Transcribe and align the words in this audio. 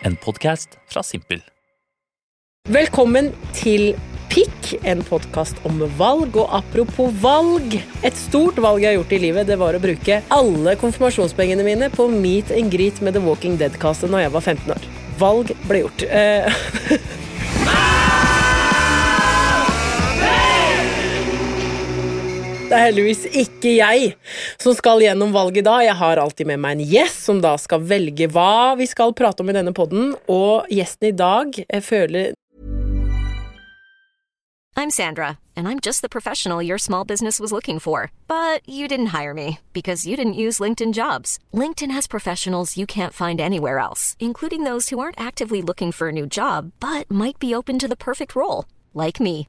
En 0.00 0.16
podkast 0.16 0.78
fra 0.88 1.02
Simpel. 1.04 1.42
Velkommen 2.72 3.26
til 3.52 3.90
Pikk, 4.32 4.70
en 4.88 5.02
podkast 5.04 5.58
om 5.68 5.82
valg. 5.98 6.38
Og 6.40 6.54
apropos 6.56 7.12
valg, 7.20 7.76
et 8.06 8.16
stort 8.16 8.56
valg 8.64 8.80
jeg 8.80 8.94
har 8.94 8.96
gjort 8.96 9.12
i 9.12 9.20
livet, 9.20 9.50
det 9.50 9.58
var 9.60 9.76
å 9.76 9.82
bruke 9.82 10.22
alle 10.32 10.76
konfirmasjonspengene 10.80 11.66
mine 11.66 11.90
på 11.92 12.08
Meet 12.14 12.54
and 12.56 12.72
Greet 12.72 13.02
med 13.04 13.18
The 13.18 13.24
Walking 13.26 13.58
Dead-castet 13.60 14.08
når 14.08 14.24
jeg 14.24 14.34
var 14.38 14.46
15 14.54 14.74
år. 14.78 14.88
Valg 15.20 15.52
ble 15.68 15.82
gjort. 15.84 16.06
Eh, 16.08 16.64
Det 22.70 22.78
er 22.78 22.84
heldigvis 22.86 23.24
ikke 23.34 23.70
jeg 23.80 24.12
som 24.62 24.76
skal 24.78 25.00
gjennom 25.02 25.32
valget 25.34 25.66
da. 25.66 25.80
Jeg 25.82 25.96
har 25.98 26.20
alltid 26.22 26.46
med 26.46 26.60
meg 26.62 26.76
en 26.76 26.84
gjest 26.86 27.24
som 27.26 27.40
da 27.42 27.56
skal 27.58 27.82
velge 27.82 28.28
hva 28.30 28.76
vi 28.78 28.86
skal 28.86 29.10
prate 29.18 29.42
om 29.42 29.50
i 29.50 29.56
denne 29.56 29.72
podden. 29.74 30.12
Og 30.30 30.70
gjesten 30.70 31.08
i 31.08 31.16
dag 31.18 31.58
jeg 31.64 31.82
føler 31.82 32.30
I'm 34.78 34.88
Sandra, 34.88 35.40
and 35.56 35.66
I'm 35.66 35.80
just 35.80 36.00
the 36.00 36.08
professional 36.08 36.62
your 36.62 36.78
small 36.78 37.04
business 37.04 37.40
was 37.40 37.50
looking 37.50 37.80
for. 37.80 38.12
But 38.28 38.62
you 38.68 38.86
didn't 38.86 39.18
hire 39.18 39.34
me 39.34 39.58
because 39.72 40.06
you 40.06 40.16
didn't 40.16 40.38
use 40.38 40.62
LinkedIn 40.62 40.94
jobs. 40.94 41.40
LinkedIn 41.52 41.90
has 41.90 42.06
professionals 42.06 42.76
you 42.76 42.86
can't 42.86 43.12
find 43.12 43.40
anywhere 43.40 43.80
else, 43.80 44.14
including 44.20 44.62
those 44.62 44.90
who 44.90 45.00
aren't 45.00 45.20
actively 45.20 45.60
looking 45.60 45.90
for 45.90 46.08
a 46.08 46.12
new 46.12 46.26
job 46.26 46.70
but 46.78 47.10
might 47.10 47.40
be 47.40 47.52
open 47.52 47.80
to 47.80 47.88
the 47.88 47.96
perfect 47.96 48.36
role, 48.36 48.66
like 48.94 49.18
me. 49.18 49.48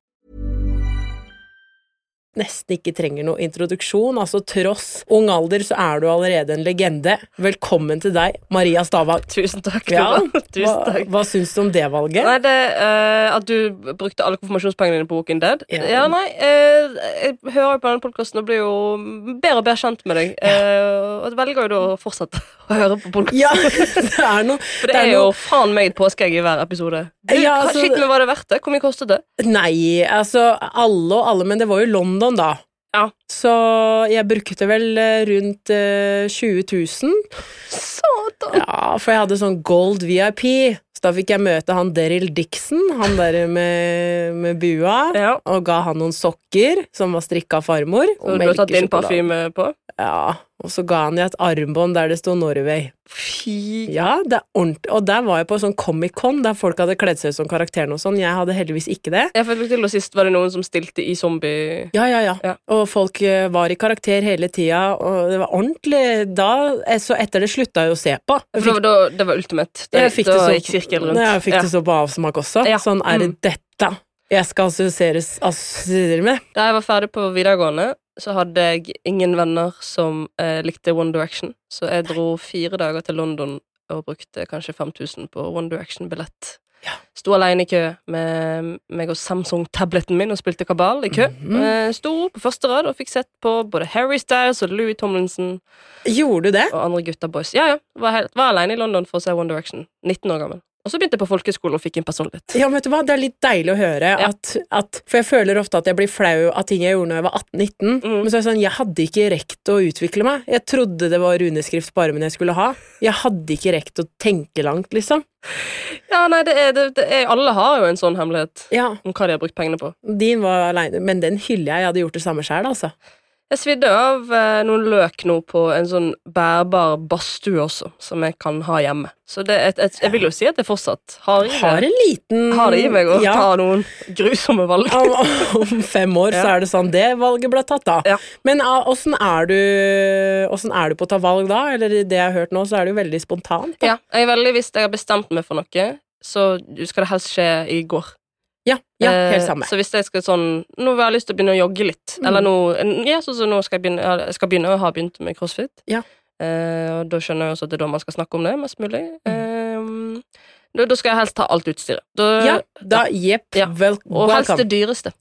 Nesten 2.39 2.77
ikke 2.77 2.93
trenger 2.95 3.25
noe 3.27 3.41
introduksjon. 3.43 4.19
Altså 4.21 4.39
Tross 4.47 5.01
ung 5.11 5.27
alder 5.33 5.63
så 5.67 5.75
er 5.79 5.99
du 6.03 6.07
allerede 6.11 6.55
en 6.55 6.63
legende. 6.65 7.17
Velkommen 7.41 7.99
til 8.03 8.13
deg, 8.15 8.37
Maria 8.53 8.83
Stavang. 8.87 9.25
Tusen 9.31 9.63
takk. 9.65 9.89
Ja, 9.91 10.05
Tusen 10.53 10.63
hva, 10.69 10.85
takk. 10.87 11.09
hva 11.11 11.23
syns 11.27 11.51
du 11.55 11.61
om 11.65 11.71
det 11.75 11.83
valget? 11.91 12.23
Nei, 12.27 12.37
det 12.43 12.55
uh, 12.77 13.35
At 13.35 13.47
du 13.49 13.71
brukte 13.99 14.23
alle 14.25 14.39
konfirmasjonspengene 14.39 15.01
dine 15.01 15.09
på 15.09 15.19
Walking 15.19 15.41
Dead. 15.43 15.65
Ja. 15.71 15.83
Ja, 15.91 16.05
nei 16.11 16.23
uh, 16.39 16.95
Jeg 17.25 17.35
hører 17.51 17.75
jo 17.75 17.81
på 17.83 17.89
denne 17.91 18.03
podkasten 18.05 18.41
og 18.41 18.47
blir 18.47 18.61
jo 18.61 18.71
bedre 19.43 19.59
og 19.59 19.65
bedre 19.67 19.79
kjent 19.83 20.05
med 20.07 20.19
deg. 20.21 20.33
Uh, 20.39 21.27
og 21.27 21.37
velger 21.41 21.65
jo 21.67 21.71
da 21.75 21.81
å 21.91 21.99
fortsette 22.01 22.39
å 22.71 22.77
høre 22.79 22.97
på 23.03 23.11
podkasten. 23.17 23.41
Ja, 23.41 23.51
det 24.15 24.27
er 24.31 24.47
noe 24.47 24.59
For 24.63 24.91
det 24.93 25.01
er 25.03 25.11
jo 25.17 25.25
faen 25.35 25.75
meg 25.75 25.91
et 25.91 25.97
påskeegg 25.99 26.39
i 26.39 26.43
hver 26.45 26.63
episode. 26.63 27.03
Du, 27.27 27.35
Ja, 27.37 27.57
hva- 27.59 27.67
altså- 27.67 27.83
shit, 27.83 27.97
men 27.99 28.07
Var 28.09 28.23
det 28.23 28.29
verdt 28.31 28.47
det? 28.55 28.61
Hvor 28.63 28.73
mye 28.73 28.83
kostet 28.83 29.11
det? 29.11 29.19
Nei, 29.45 30.01
altså 30.07 30.47
alle 30.57 31.17
og 31.19 31.27
alle, 31.31 31.45
men 31.51 31.59
det 31.61 31.67
var 31.69 31.81
jo 31.83 31.89
London, 31.91 32.19
da. 32.37 32.53
Ja. 32.91 33.07
Så 33.31 33.51
jeg 34.11 34.27
brukte 34.27 34.67
vel 34.67 34.97
eh, 34.99 35.23
rundt 35.29 35.71
uh, 35.71 36.27
20 36.27 36.65
000. 36.67 37.13
Satan! 37.71 38.57
Ja, 38.59 38.97
for 38.99 39.13
jeg 39.13 39.23
hadde 39.23 39.39
sånn 39.39 39.61
gold 39.65 40.03
VIP. 40.07 40.43
Så 40.91 41.07
da 41.07 41.13
fikk 41.15 41.31
jeg 41.33 41.41
møte 41.41 41.73
han 41.73 41.93
Daryl 41.95 42.27
Dixon, 42.35 42.81
han 42.99 43.15
der 43.17 43.47
med, 43.49 44.35
med 44.43 44.59
bua. 44.61 44.97
Ja. 45.17 45.31
Og 45.49 45.63
ga 45.65 45.79
han 45.87 45.97
noen 45.97 46.13
sokker 46.13 46.83
som 46.93 47.15
var 47.15 47.23
strikka 47.25 47.61
av 47.61 47.65
farmor. 47.65 48.11
Så 48.19 48.35
du 48.37 48.45
har 48.45 48.59
tatt 48.59 48.75
din 48.75 48.91
parfyme 48.91 49.39
på? 49.55 49.71
Ja, 50.01 50.33
og 50.61 50.69
så 50.73 50.83
ga 50.85 51.03
han 51.07 51.17
jeg 51.17 51.29
et 51.31 51.35
armbånd 51.41 51.95
der 51.97 52.09
det 52.11 52.17
sto 52.19 52.33
Norway. 52.37 52.87
Fy 53.11 53.53
Ja, 53.91 54.15
det 54.25 54.37
er 54.39 54.43
ordentlig. 54.57 54.91
Og 54.93 55.03
der 55.07 55.23
var 55.25 55.39
jeg 55.41 55.47
på 55.49 55.57
sånn 55.61 55.73
Comic-Con, 55.77 56.41
der 56.45 56.53
folk 56.57 56.79
hadde 56.81 56.95
kledd 57.01 57.19
seg 57.21 57.33
ut 57.33 57.37
som 57.39 57.49
karakterene 57.49 57.97
og 57.97 58.01
sånn. 58.01 58.17
Jeg 58.21 58.33
hadde 58.37 58.55
heldigvis 58.55 58.87
ikke 58.93 59.13
det. 59.13 59.23
Jeg 59.37 59.47
fikk 59.49 59.63
til 59.73 59.87
og 59.87 59.91
sist 59.93 60.15
var 60.17 60.29
det 60.29 60.33
noen 60.35 60.53
som 60.53 60.63
stilte 60.65 61.03
i 61.05 61.15
zombie... 61.19 61.89
Ja, 61.97 62.05
ja, 62.09 62.21
ja. 62.25 62.35
Ja. 62.45 62.53
Og 62.73 62.85
folk 62.91 63.21
eh, 63.25 63.47
var 63.53 63.73
i 63.73 63.77
karakter 63.81 64.21
hele 64.25 64.49
tida, 64.53 64.83
og 65.01 65.31
det 65.33 65.41
var 65.43 65.51
ordentlig 65.57 66.03
da 66.37 66.51
eh, 66.85 67.01
Så 67.03 67.17
etter 67.19 67.43
det 67.45 67.49
slutta 67.51 67.87
jeg 67.87 67.97
å 67.97 67.99
se 67.99 68.15
på. 68.29 68.37
Jeg 68.55 68.67
fikk, 68.69 68.79
det, 68.85 68.93
var, 68.93 69.17
det 69.21 69.27
var 69.31 69.41
ultimate. 69.43 69.87
Det, 69.91 70.05
jeg 70.07 70.15
fikk 70.19 70.29
da 70.31 70.37
det 70.37 70.45
så, 70.45 70.53
gikk 70.59 70.71
sirkelen 70.77 71.09
rundt. 71.11 71.25
Jeg 71.25 71.45
fikk 71.49 71.57
Ja. 71.59 71.65
det 71.65 71.73
så 71.73 71.83
på 71.85 71.97
avsmak 72.05 72.41
også. 72.41 72.65
Ja. 72.69 72.79
Sånn 72.81 73.01
er 73.05 73.19
det 73.25 73.31
Mm. 73.33 73.37
dette 73.49 73.91
jeg 74.31 74.45
skal 74.47 74.69
assosieres 74.71 75.33
assosiere 75.43 76.23
med. 76.23 76.39
Da 76.55 76.69
jeg 76.69 76.75
var 76.77 76.83
ferdig 76.85 77.09
på 77.11 77.25
videregående, 77.35 77.89
så 78.19 78.33
hadde 78.35 78.63
jeg 78.73 78.95
ingen 79.07 79.35
venner 79.39 79.75
som 79.83 80.25
eh, 80.41 80.59
likte 80.65 80.93
One 80.93 81.13
Direction. 81.15 81.53
Så 81.71 81.87
jeg 81.87 82.09
dro 82.09 82.33
fire 82.37 82.79
dager 82.79 83.05
til 83.05 83.15
London 83.15 83.59
og 83.91 84.05
brukte 84.07 84.45
kanskje 84.47 84.75
5000 84.75 85.31
på 85.31 85.45
One 85.51 85.69
Direction-billett. 85.71 86.57
Ja. 86.81 86.95
Sto 87.13 87.35
alene 87.35 87.61
i 87.61 87.69
kø 87.69 87.81
med 88.09 88.71
meg 88.89 89.11
og 89.13 89.17
Samsung-tableten 89.19 90.17
min 90.17 90.33
og 90.33 90.39
spilte 90.39 90.65
kabal 90.65 91.05
i 91.05 91.11
kø. 91.13 91.27
Mm 91.27 91.61
-hmm. 91.61 91.91
Sto 91.93 92.29
på 92.33 92.39
første 92.39 92.67
rad 92.67 92.85
og 92.85 92.95
fikk 92.95 93.09
sett 93.09 93.27
på 93.41 93.63
både 93.63 93.85
Harry 93.85 94.17
Styles 94.17 94.63
og 94.63 94.69
Louis 94.69 94.95
Tomlinson 94.97 95.61
Gjorde 96.05 96.51
du 96.51 96.57
det? 96.57 96.65
og 96.73 96.85
andre 96.85 97.03
gutta 97.03 97.27
boys. 97.27 97.53
Ja, 97.53 97.65
ja. 97.67 97.77
Var, 97.99 98.11
helt, 98.11 98.31
var 98.35 98.49
alene 98.49 98.73
i 98.73 98.77
London 98.77 99.05
for 99.05 99.17
å 99.17 99.21
se 99.21 99.31
One 99.31 99.49
Direction. 99.49 99.87
19 100.03 100.31
år 100.31 100.37
gammel. 100.37 100.61
Og 100.85 100.89
så 100.91 100.97
begynte 100.97 101.13
jeg 101.17 101.21
på 101.21 101.27
folkeskole 101.29 101.77
og 101.77 101.81
fikk 101.83 101.99
en 102.01 102.05
personlighet. 102.07 102.55
Ja, 102.57 102.65
men 102.67 102.79
vet 102.79 102.87
du 102.87 102.89
hva? 102.93 103.01
Det 103.05 103.13
er 103.13 103.21
litt 103.21 103.35
deilig 103.43 103.73
å 103.73 103.77
høre 103.77 104.11
Ja. 104.17 104.29
at, 104.31 104.53
at 104.71 105.01
For 105.05 105.19
jeg 105.21 105.27
føler 105.29 105.59
ofte 105.61 105.77
at 105.77 105.85
jeg 105.91 105.95
blir 105.99 106.09
flau 106.09 106.49
av 106.49 106.65
ting 106.69 106.81
jeg 106.81 106.95
gjorde 106.95 107.11
når 107.11 107.19
jeg 107.19 107.27
var 107.27 107.35
18-19. 107.41 107.99
Mm. 108.01 108.15
Men 108.21 108.29
så 108.29 108.33
er 108.33 108.39
det 108.39 108.47
sånn, 108.49 108.61
jeg 108.63 108.75
hadde 108.79 109.05
ikke 109.05 109.27
rekt 109.35 109.71
å 109.73 109.77
utvikle 109.85 110.23
meg. 110.25 110.47
Jeg 110.49 110.65
trodde 110.65 111.09
det 111.13 111.19
var 111.21 111.37
runeskrift 111.43 111.93
på 111.93 112.01
armen 112.05 112.25
jeg 112.25 112.35
skulle 112.37 112.57
ha. 112.57 112.71
Jeg 113.05 113.13
hadde 113.21 113.55
ikke 113.57 113.75
rekt 113.77 114.01
å 114.01 114.07
tenke 114.21 114.65
langt, 114.65 114.89
liksom. 114.97 115.21
Ja, 116.11 116.25
nei, 116.29 116.41
det 116.45 116.53
er, 116.57 116.73
det, 116.75 116.83
det 116.97 117.05
er, 117.09 117.23
Alle 117.33 117.53
har 117.57 117.79
jo 117.81 117.87
en 117.89 117.97
sånn 117.97 118.17
hemmelighet 118.19 118.67
Ja, 118.75 118.91
om 119.01 119.13
hva 119.15 119.25
de 119.29 119.33
har 119.37 119.41
brukt 119.41 119.55
pengene 119.57 119.79
på. 119.81 119.93
din 120.05 120.41
var 120.43 120.67
aleine, 120.69 120.99
men 121.01 121.19
den 121.23 121.37
hyller 121.41 121.71
jeg. 121.71 121.81
Jeg 121.81 121.89
hadde 121.89 122.03
gjort 122.03 122.17
det 122.19 122.21
samme 122.25 122.43
sjøl, 122.45 122.67
altså. 122.69 122.91
Jeg 123.51 123.59
svidde 123.59 123.87
av 123.91 124.29
eh, 124.31 124.61
noen 124.63 124.85
løk 124.87 125.25
nå 125.27 125.41
på 125.43 125.65
en 125.75 125.87
sånn 125.87 126.05
bærbar 126.23 127.01
badstue 127.11 127.59
også, 127.59 127.89
som 127.99 128.23
jeg 128.23 128.37
kan 128.39 128.61
ha 128.63 128.77
hjemme. 128.79 129.11
Så 129.27 129.43
det, 129.47 129.57
jeg, 129.59 129.75
jeg, 129.75 129.93
jeg 130.05 130.13
vil 130.13 130.25
jo 130.27 130.29
si 130.31 130.47
at 130.47 130.59
jeg 130.59 130.67
fortsatt 130.67 131.17
har 131.25 131.49
Har 131.59 131.85
en 131.87 131.97
liten 132.01 132.49
Har 132.55 132.71
det 132.71 132.81
i 132.83 132.89
meg 132.91 133.07
å 133.11 133.17
ja. 133.23 133.33
ta 133.35 133.57
noen 133.59 133.83
grusomme 134.15 134.65
valg. 134.71 134.87
Om, 134.95 135.11
om 135.59 135.83
fem 135.83 136.15
år 136.19 136.35
så 136.35 136.45
er 136.53 136.63
det 136.63 136.69
sånn 136.71 136.91
Det 136.91 137.05
valget 137.19 137.51
ble 137.51 137.63
tatt, 137.67 137.83
da. 137.87 137.99
Ja. 138.07 138.17
Men 138.47 138.63
ah, 138.63 138.87
åssen 138.91 139.15
er, 139.19 139.51
er 139.51 140.91
du 140.91 140.99
på 140.99 141.07
å 141.07 141.11
ta 141.11 141.19
valg 141.19 141.51
da? 141.51 141.65
Eller 141.75 141.99
i 141.99 142.05
det 142.07 142.21
jeg 142.21 142.27
har 142.29 142.37
hørt 142.45 142.55
nå, 142.55 142.63
så 142.67 142.79
er 142.79 142.87
det 142.87 142.95
jo 142.95 143.01
veldig 143.01 143.21
spontant. 143.23 143.75
Da. 143.83 143.93
Ja, 143.93 143.99
jeg 144.15 144.27
er 144.27 144.31
veldig, 144.31 144.55
Hvis 144.55 144.71
jeg 144.71 144.87
har 144.87 144.95
bestemt 144.95 145.31
meg 145.35 145.47
for 145.47 145.59
noe, 145.59 145.87
så 146.23 146.53
skal 146.87 147.03
det 147.03 147.11
helst 147.11 147.35
skje 147.35 147.51
i 147.71 147.83
går. 147.83 148.15
Ja, 148.65 148.77
ja 149.01 149.09
helt 149.11 149.41
Eh, 149.41 149.47
samme. 149.47 149.65
Så 149.65 149.75
hvis 149.79 149.91
jeg 149.91 150.05
skal 150.05 150.21
sånn 150.21 150.65
Nå 150.77 150.95
har 150.95 151.09
jeg 151.11 151.15
lyst 151.19 151.27
til 151.27 151.35
å 151.35 151.37
begynne 151.39 151.55
å 151.55 151.61
jogge 151.67 151.85
litt, 151.87 152.17
Mm. 152.21 152.27
eller 152.27 152.41
nå 152.45 153.05
Ja, 153.07 153.19
så, 153.21 153.33
så 153.33 153.47
nå 153.49 153.63
skal 153.63 153.79
jeg 153.79 153.83
begynne 153.87 154.01
Jeg 154.27 154.33
skal 154.37 154.47
begynne 154.49 154.69
å 154.69 154.77
ha 154.77 154.91
begynt 154.91 155.19
med 155.19 155.35
crossfit. 155.37 155.71
Ja. 155.87 156.03
Eh, 156.39 156.99
og 157.01 157.09
da 157.09 157.17
skjønner 157.17 157.49
jeg 157.49 157.57
også 157.57 157.63
at 157.63 157.69
det 157.69 157.77
er 157.79 157.85
da 157.85 157.87
man 157.87 157.99
skal 157.99 158.13
snakke 158.13 158.35
om 158.37 158.43
det 158.43 158.57
mest 158.59 158.79
mulig. 158.79 159.01
Mm. 159.25 160.17
Eh, 160.21 160.21
da, 160.77 160.85
da 160.85 160.95
skal 160.95 161.11
jeg 161.11 161.19
helst 161.19 161.35
ta 161.35 161.45
alt 161.51 161.65
utstyret. 161.67 161.99
Da, 162.15 162.27
Ja, 162.45 162.59
da, 162.81 163.03
jepp, 163.11 163.49
Ja. 163.55 163.65
vel, 163.67 163.97
Og 164.09 164.29
helst 164.31 164.55
det 164.57 164.69
dyreste. 164.69 165.11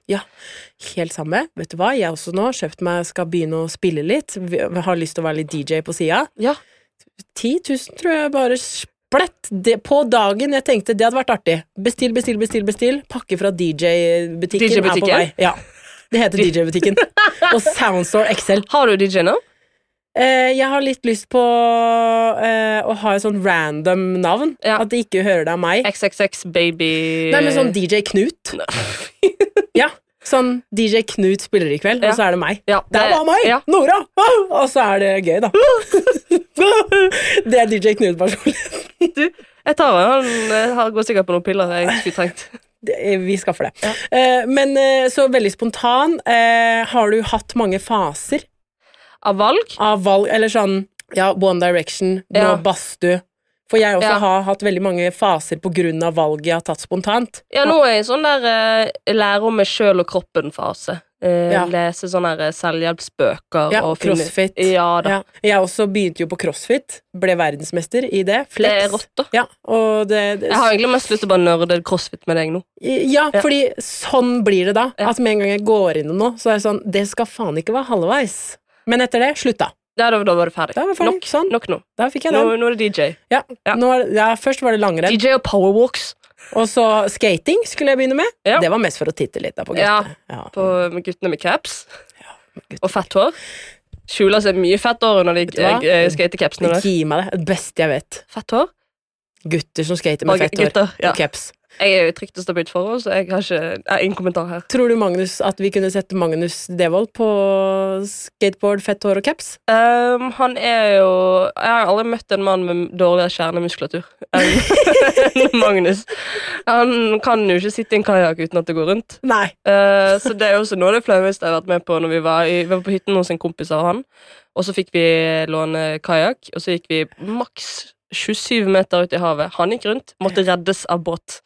Helt 0.94 1.12
samme. 1.12 1.48
Vet 1.56 1.70
du 1.70 1.76
hva, 1.76 1.90
jeg 1.98 2.12
også 2.12 2.32
nå 2.32 2.44
har 2.44 2.52
kjøpt 2.52 2.80
meg, 2.82 3.04
skal 3.06 3.26
begynne 3.26 3.64
å 3.66 3.68
spille 3.70 4.04
litt. 4.06 4.36
Har 4.36 4.96
lyst 4.96 5.14
til 5.16 5.24
å 5.24 5.26
være 5.28 5.36
litt 5.42 5.50
DJ 5.50 5.82
på 5.82 5.92
sida. 5.92 6.28
Ja. 6.38 6.54
10 7.34 7.58
000 7.68 7.96
tror 7.98 8.12
jeg 8.14 8.32
bare 8.32 8.56
splett 9.10 9.50
det, 9.50 9.76
på 9.82 10.02
dagen. 10.06 10.54
Jeg 10.54 10.64
tenkte 10.66 10.94
det 10.94 11.08
hadde 11.08 11.18
vært 11.18 11.34
artig. 11.34 11.58
Bestill, 11.78 12.14
bestill, 12.14 12.38
bestill, 12.38 12.64
bestill. 12.66 13.02
Pakke 13.10 13.38
fra 13.40 13.50
DJ-butikken 13.50 14.78
er 14.78 14.98
på 15.00 15.10
vei. 15.10 15.24
Ja. 15.40 15.54
Det 16.10 16.18
heter 16.22 16.42
DJ-butikken. 16.42 16.98
Og 17.54 17.62
Soundstore 17.62 18.34
XL. 18.38 18.64
Har 18.70 18.90
du 18.90 18.98
DJ 19.00 19.24
nå? 19.26 19.36
Eh, 20.18 20.50
jeg 20.58 20.66
har 20.66 20.82
litt 20.82 21.04
lyst 21.06 21.28
på 21.30 21.40
eh, 21.40 22.80
å 22.82 22.94
ha 23.02 23.14
et 23.14 23.22
sånn 23.22 23.38
random 23.44 24.20
navn. 24.22 24.56
Ja. 24.66 24.80
At 24.82 24.90
de 24.90 25.02
ikke 25.04 25.22
hører 25.26 25.46
det 25.46 25.54
av 25.54 25.62
meg. 25.62 25.86
XXX 25.86 26.46
Baby 26.50 26.92
Nei, 27.34 27.42
men 27.46 27.54
sånn 27.54 27.70
DJ 27.74 28.02
Knut. 28.06 28.54
ja. 29.78 29.90
Sånn 30.26 30.58
DJ 30.76 31.04
Knut 31.14 31.46
spiller 31.46 31.70
i 31.72 31.78
kveld, 31.80 32.02
Ja. 32.04 32.10
og 32.10 32.18
så 32.18 32.26
er 32.26 32.34
det 32.36 32.42
meg. 32.42 32.58
ja, 32.68 32.82
Det 32.92 33.06
var 33.14 33.24
meg! 33.24 33.46
Ja. 33.48 33.62
Nora! 33.70 34.02
Ah! 34.20 34.34
Og 34.60 34.66
så 34.70 34.82
er 34.84 35.00
det 35.00 35.12
gøy, 35.24 35.38
da. 35.46 35.50
det 37.50 37.62
er 37.64 37.70
DJ 37.70 37.96
Knut-personlighet. 39.14 39.46
Jeg 39.66 39.76
tar 39.76 39.92
meg 39.92 40.28
Han 40.74 40.86
eh, 40.86 40.90
går 40.96 41.06
sikkert 41.08 41.26
på 41.28 41.34
noen 41.36 41.44
piller 41.46 41.72
jeg 41.76 41.96
skulle 42.00 42.16
trengt. 42.16 42.44
Vi 43.28 43.34
skaffer 43.36 43.68
det. 43.68 43.90
Eh, 44.16 44.46
men 44.48 44.72
eh, 44.80 45.08
så 45.12 45.26
veldig 45.32 45.50
spontan. 45.52 46.14
Eh, 46.24 46.80
har 46.88 47.10
du 47.12 47.18
hatt 47.28 47.52
mange 47.60 47.76
faser 47.82 48.46
Av 49.28 49.36
valg? 49.36 49.74
av 49.76 50.00
valg, 50.06 50.30
eller 50.32 50.48
sånn 50.48 50.78
ja, 51.16 51.32
One 51.34 51.60
Direction, 51.60 52.22
nå 52.32 52.40
Ja. 52.40 52.54
badstue? 52.64 53.18
For 53.70 53.78
jeg 53.78 54.00
også 54.00 54.08
Ja. 54.08 54.18
har 54.18 54.42
hatt 54.48 54.62
veldig 54.66 54.82
mange 54.82 55.10
faser 55.14 55.60
av 55.62 56.14
valget 56.16 56.46
jeg 56.46 56.54
har 56.54 56.66
tatt 56.66 56.80
spontant. 56.80 57.42
Ja, 57.54 57.64
nå 57.64 57.84
er 57.84 57.94
jeg 57.94 58.00
i 58.00 58.08
sånn 58.08 58.24
der 58.26 58.42
uh, 58.42 59.14
lære 59.14 59.46
om 59.46 59.56
meg 59.56 59.66
sjøl 59.66 60.00
og 60.00 60.08
kroppen-fase. 60.10 61.00
Uh, 61.22 61.52
Ja. 61.52 61.66
Lese 61.68 62.08
sånne 62.08 62.32
der 62.38 62.50
selvhjelpsbøker 62.56 63.70
Ja, 63.74 63.82
og 63.84 63.98
crossfit. 64.00 64.56
Ja 64.56 65.02
da. 65.04 65.10
Ja. 65.10 65.22
Jeg 65.44 65.60
også 65.60 65.86
begynte 65.86 66.24
jo 66.24 66.26
på 66.26 66.38
crossfit, 66.40 67.02
ble 67.14 67.36
verdensmester 67.36 68.06
i 68.08 68.22
det. 68.24 68.46
Det 68.56 68.66
er 68.66 68.88
rått, 68.88 69.06
da. 69.20 69.26
Ja, 69.36 69.44
og 69.68 70.08
det, 70.08 70.40
det 70.40 70.48
Jeg 70.48 70.56
har 70.56 70.72
egentlig 70.72 70.92
mest 70.96 71.10
lyst 71.12 71.22
til 71.22 71.28
å 71.28 71.34
bare 71.36 71.44
nerde 71.44 71.82
crossfit 71.84 72.26
med 72.26 72.40
deg 72.40 72.54
nå. 72.54 72.62
Ja, 72.80 73.28
fordi 73.36 73.68
sånn 73.78 74.40
blir 74.46 74.70
det 74.72 74.78
da. 74.80 74.90
At 74.98 75.20
med 75.20 75.36
en 75.36 75.44
gang 75.44 75.52
jeg 75.54 75.66
går 75.68 76.00
inn 76.02 76.10
i 76.10 76.16
noe, 76.16 76.38
så 76.40 76.50
er 76.50 76.58
det 76.58 76.64
sånn 76.66 76.82
Det 76.90 77.06
skal 77.06 77.28
faen 77.28 77.60
ikke 77.60 77.76
være 77.76 77.92
halvveis. 77.92 78.56
Men 78.88 79.04
etter 79.04 79.20
det, 79.22 79.34
slutta. 79.38 79.70
Ja, 80.00 80.08
da, 80.14 80.22
da 80.26 80.34
var 80.38 80.48
det 80.50 80.54
ferdig. 80.56 80.74
Da 80.78 80.86
var 80.88 80.96
ferdig. 80.98 81.18
Nok, 81.20 81.28
Sånn. 81.28 81.50
nok 81.52 81.68
nå. 81.70 81.80
Da 82.00 82.08
fikk 82.12 82.26
jeg 82.30 82.34
den. 82.36 82.48
nå 82.62 82.70
er 82.70 82.76
det 82.80 82.88
DJ. 82.96 83.10
Ja. 83.32 83.42
Ja. 83.68 83.74
Nå 83.78 83.90
er, 83.98 84.06
ja, 84.16 84.30
først 84.40 84.64
var 84.64 84.74
det 84.76 84.80
langrenn, 84.82 85.12
DJ 85.12 85.36
og 85.36 85.44
powerwalks 85.46 86.14
og 86.56 86.64
så 86.66 86.84
skating 87.12 87.60
skulle 87.68 87.92
jeg 87.92 88.00
begynne 88.00 88.16
med. 88.18 88.30
Ja. 88.48 88.56
Det 88.62 88.70
var 88.72 88.80
mest 88.82 88.98
for 88.98 89.10
å 89.10 89.14
titte 89.14 89.42
litt 89.44 89.54
da 89.58 89.62
på 89.68 89.76
guttene. 89.76 90.16
Ja. 90.32 90.40
på, 90.54 90.64
med 90.94 91.04
guttene 91.06 91.30
med 91.30 91.38
caps. 91.42 91.84
guttene. 92.56 92.80
Og 92.82 92.90
fett 92.90 93.14
hår. 93.14 93.36
Skjuler 94.10 94.42
seg 94.42 94.58
mye 94.58 94.78
fett 94.82 95.04
hår 95.06 95.20
under 95.22 95.36
de 95.38 95.44
skatecapsene. 96.10 96.72
eh. 96.74 96.80
Gi 96.82 97.04
meg 97.06 97.28
det. 97.28 97.38
Det 97.44 97.46
beste 97.52 97.84
jeg 97.84 97.92
vet. 97.92 98.22
Fett 98.34 98.56
hår? 98.56 98.66
Gutter 99.52 99.86
som 99.86 99.96
skater 100.00 100.26
med 100.26 100.42
fett 100.42 100.56
hår 100.58 100.72
gutter, 100.72 100.90
og 101.06 101.16
caps. 101.20 101.52
Jeg 101.78 101.94
er 101.96 102.08
jo 102.08 102.14
trygt 102.16 102.38
og 102.40 102.44
stabilt 102.44 102.70
forhold, 102.72 103.00
så 103.04 103.14
jeg 103.14 103.28
har 103.30 103.44
ikke 103.44 104.00
ingen 104.04 104.16
kommentar 104.18 104.48
her. 104.48 104.64
Tror 104.72 104.90
du 104.90 104.96
Magnus, 104.98 105.38
at 105.40 105.60
vi 105.62 105.70
kunne 105.70 105.90
sette 105.92 106.16
Magnus 106.18 106.66
Devold 106.66 107.12
på 107.16 107.28
skateboard, 108.10 108.82
fett 108.84 109.04
hår 109.06 109.20
og 109.20 109.28
caps? 109.28 109.52
Um, 109.70 110.30
han 110.36 110.56
er 110.56 110.96
jo 110.98 111.10
Jeg 111.54 111.70
har 111.70 111.86
aldri 111.88 112.06
møtt 112.10 112.34
en 112.34 112.44
mann 112.44 112.66
med 112.66 112.82
dårligere 112.98 113.32
kjernemuskulatur 113.36 114.08
enn 114.36 115.54
Magnus. 115.64 116.04
Han 116.66 117.20
kan 117.24 117.46
jo 117.48 117.60
ikke 117.60 117.72
sitte 117.74 117.96
i 117.96 118.00
en 118.00 118.06
kajakk 118.06 118.42
uten 118.42 118.60
at 118.60 118.68
det 118.68 118.76
går 118.76 118.90
rundt. 118.94 119.20
Nei. 119.22 119.46
Uh, 119.68 120.18
så 120.22 120.34
det 120.34 120.48
er 120.48 120.58
jo 120.58 120.64
også 120.64 120.78
noe 120.80 120.92
av 120.92 120.98
det 120.98 121.06
flaueste 121.06 121.46
jeg 121.46 121.54
har 121.54 121.62
vært 121.62 121.72
med 121.76 121.86
på 121.86 122.00
når 122.02 122.14
vi 122.16 122.20
var, 122.26 122.50
i, 122.50 122.60
vi 122.64 122.74
var 122.74 122.84
på 122.84 122.96
hytten 122.96 123.16
hos 123.18 123.32
en 123.32 123.40
kompis 123.40 123.72
av 123.74 123.86
han. 123.86 124.04
Og 124.58 124.66
så 124.66 124.74
fikk 124.76 124.90
vi 124.94 125.06
låne 125.48 126.00
kajakk, 126.04 126.52
og 126.54 126.62
så 126.62 126.74
gikk 126.74 126.90
vi 126.90 127.04
maks 127.30 127.94
27 128.10 128.68
meter 128.68 129.02
ut 129.02 129.12
i 129.12 129.20
havet. 129.22 129.54
Han 129.54 129.72
gikk 129.74 129.86
rundt, 129.86 130.14
måtte 130.20 130.42
reddes 130.42 130.84
av 130.90 131.02
båt. 131.06 131.40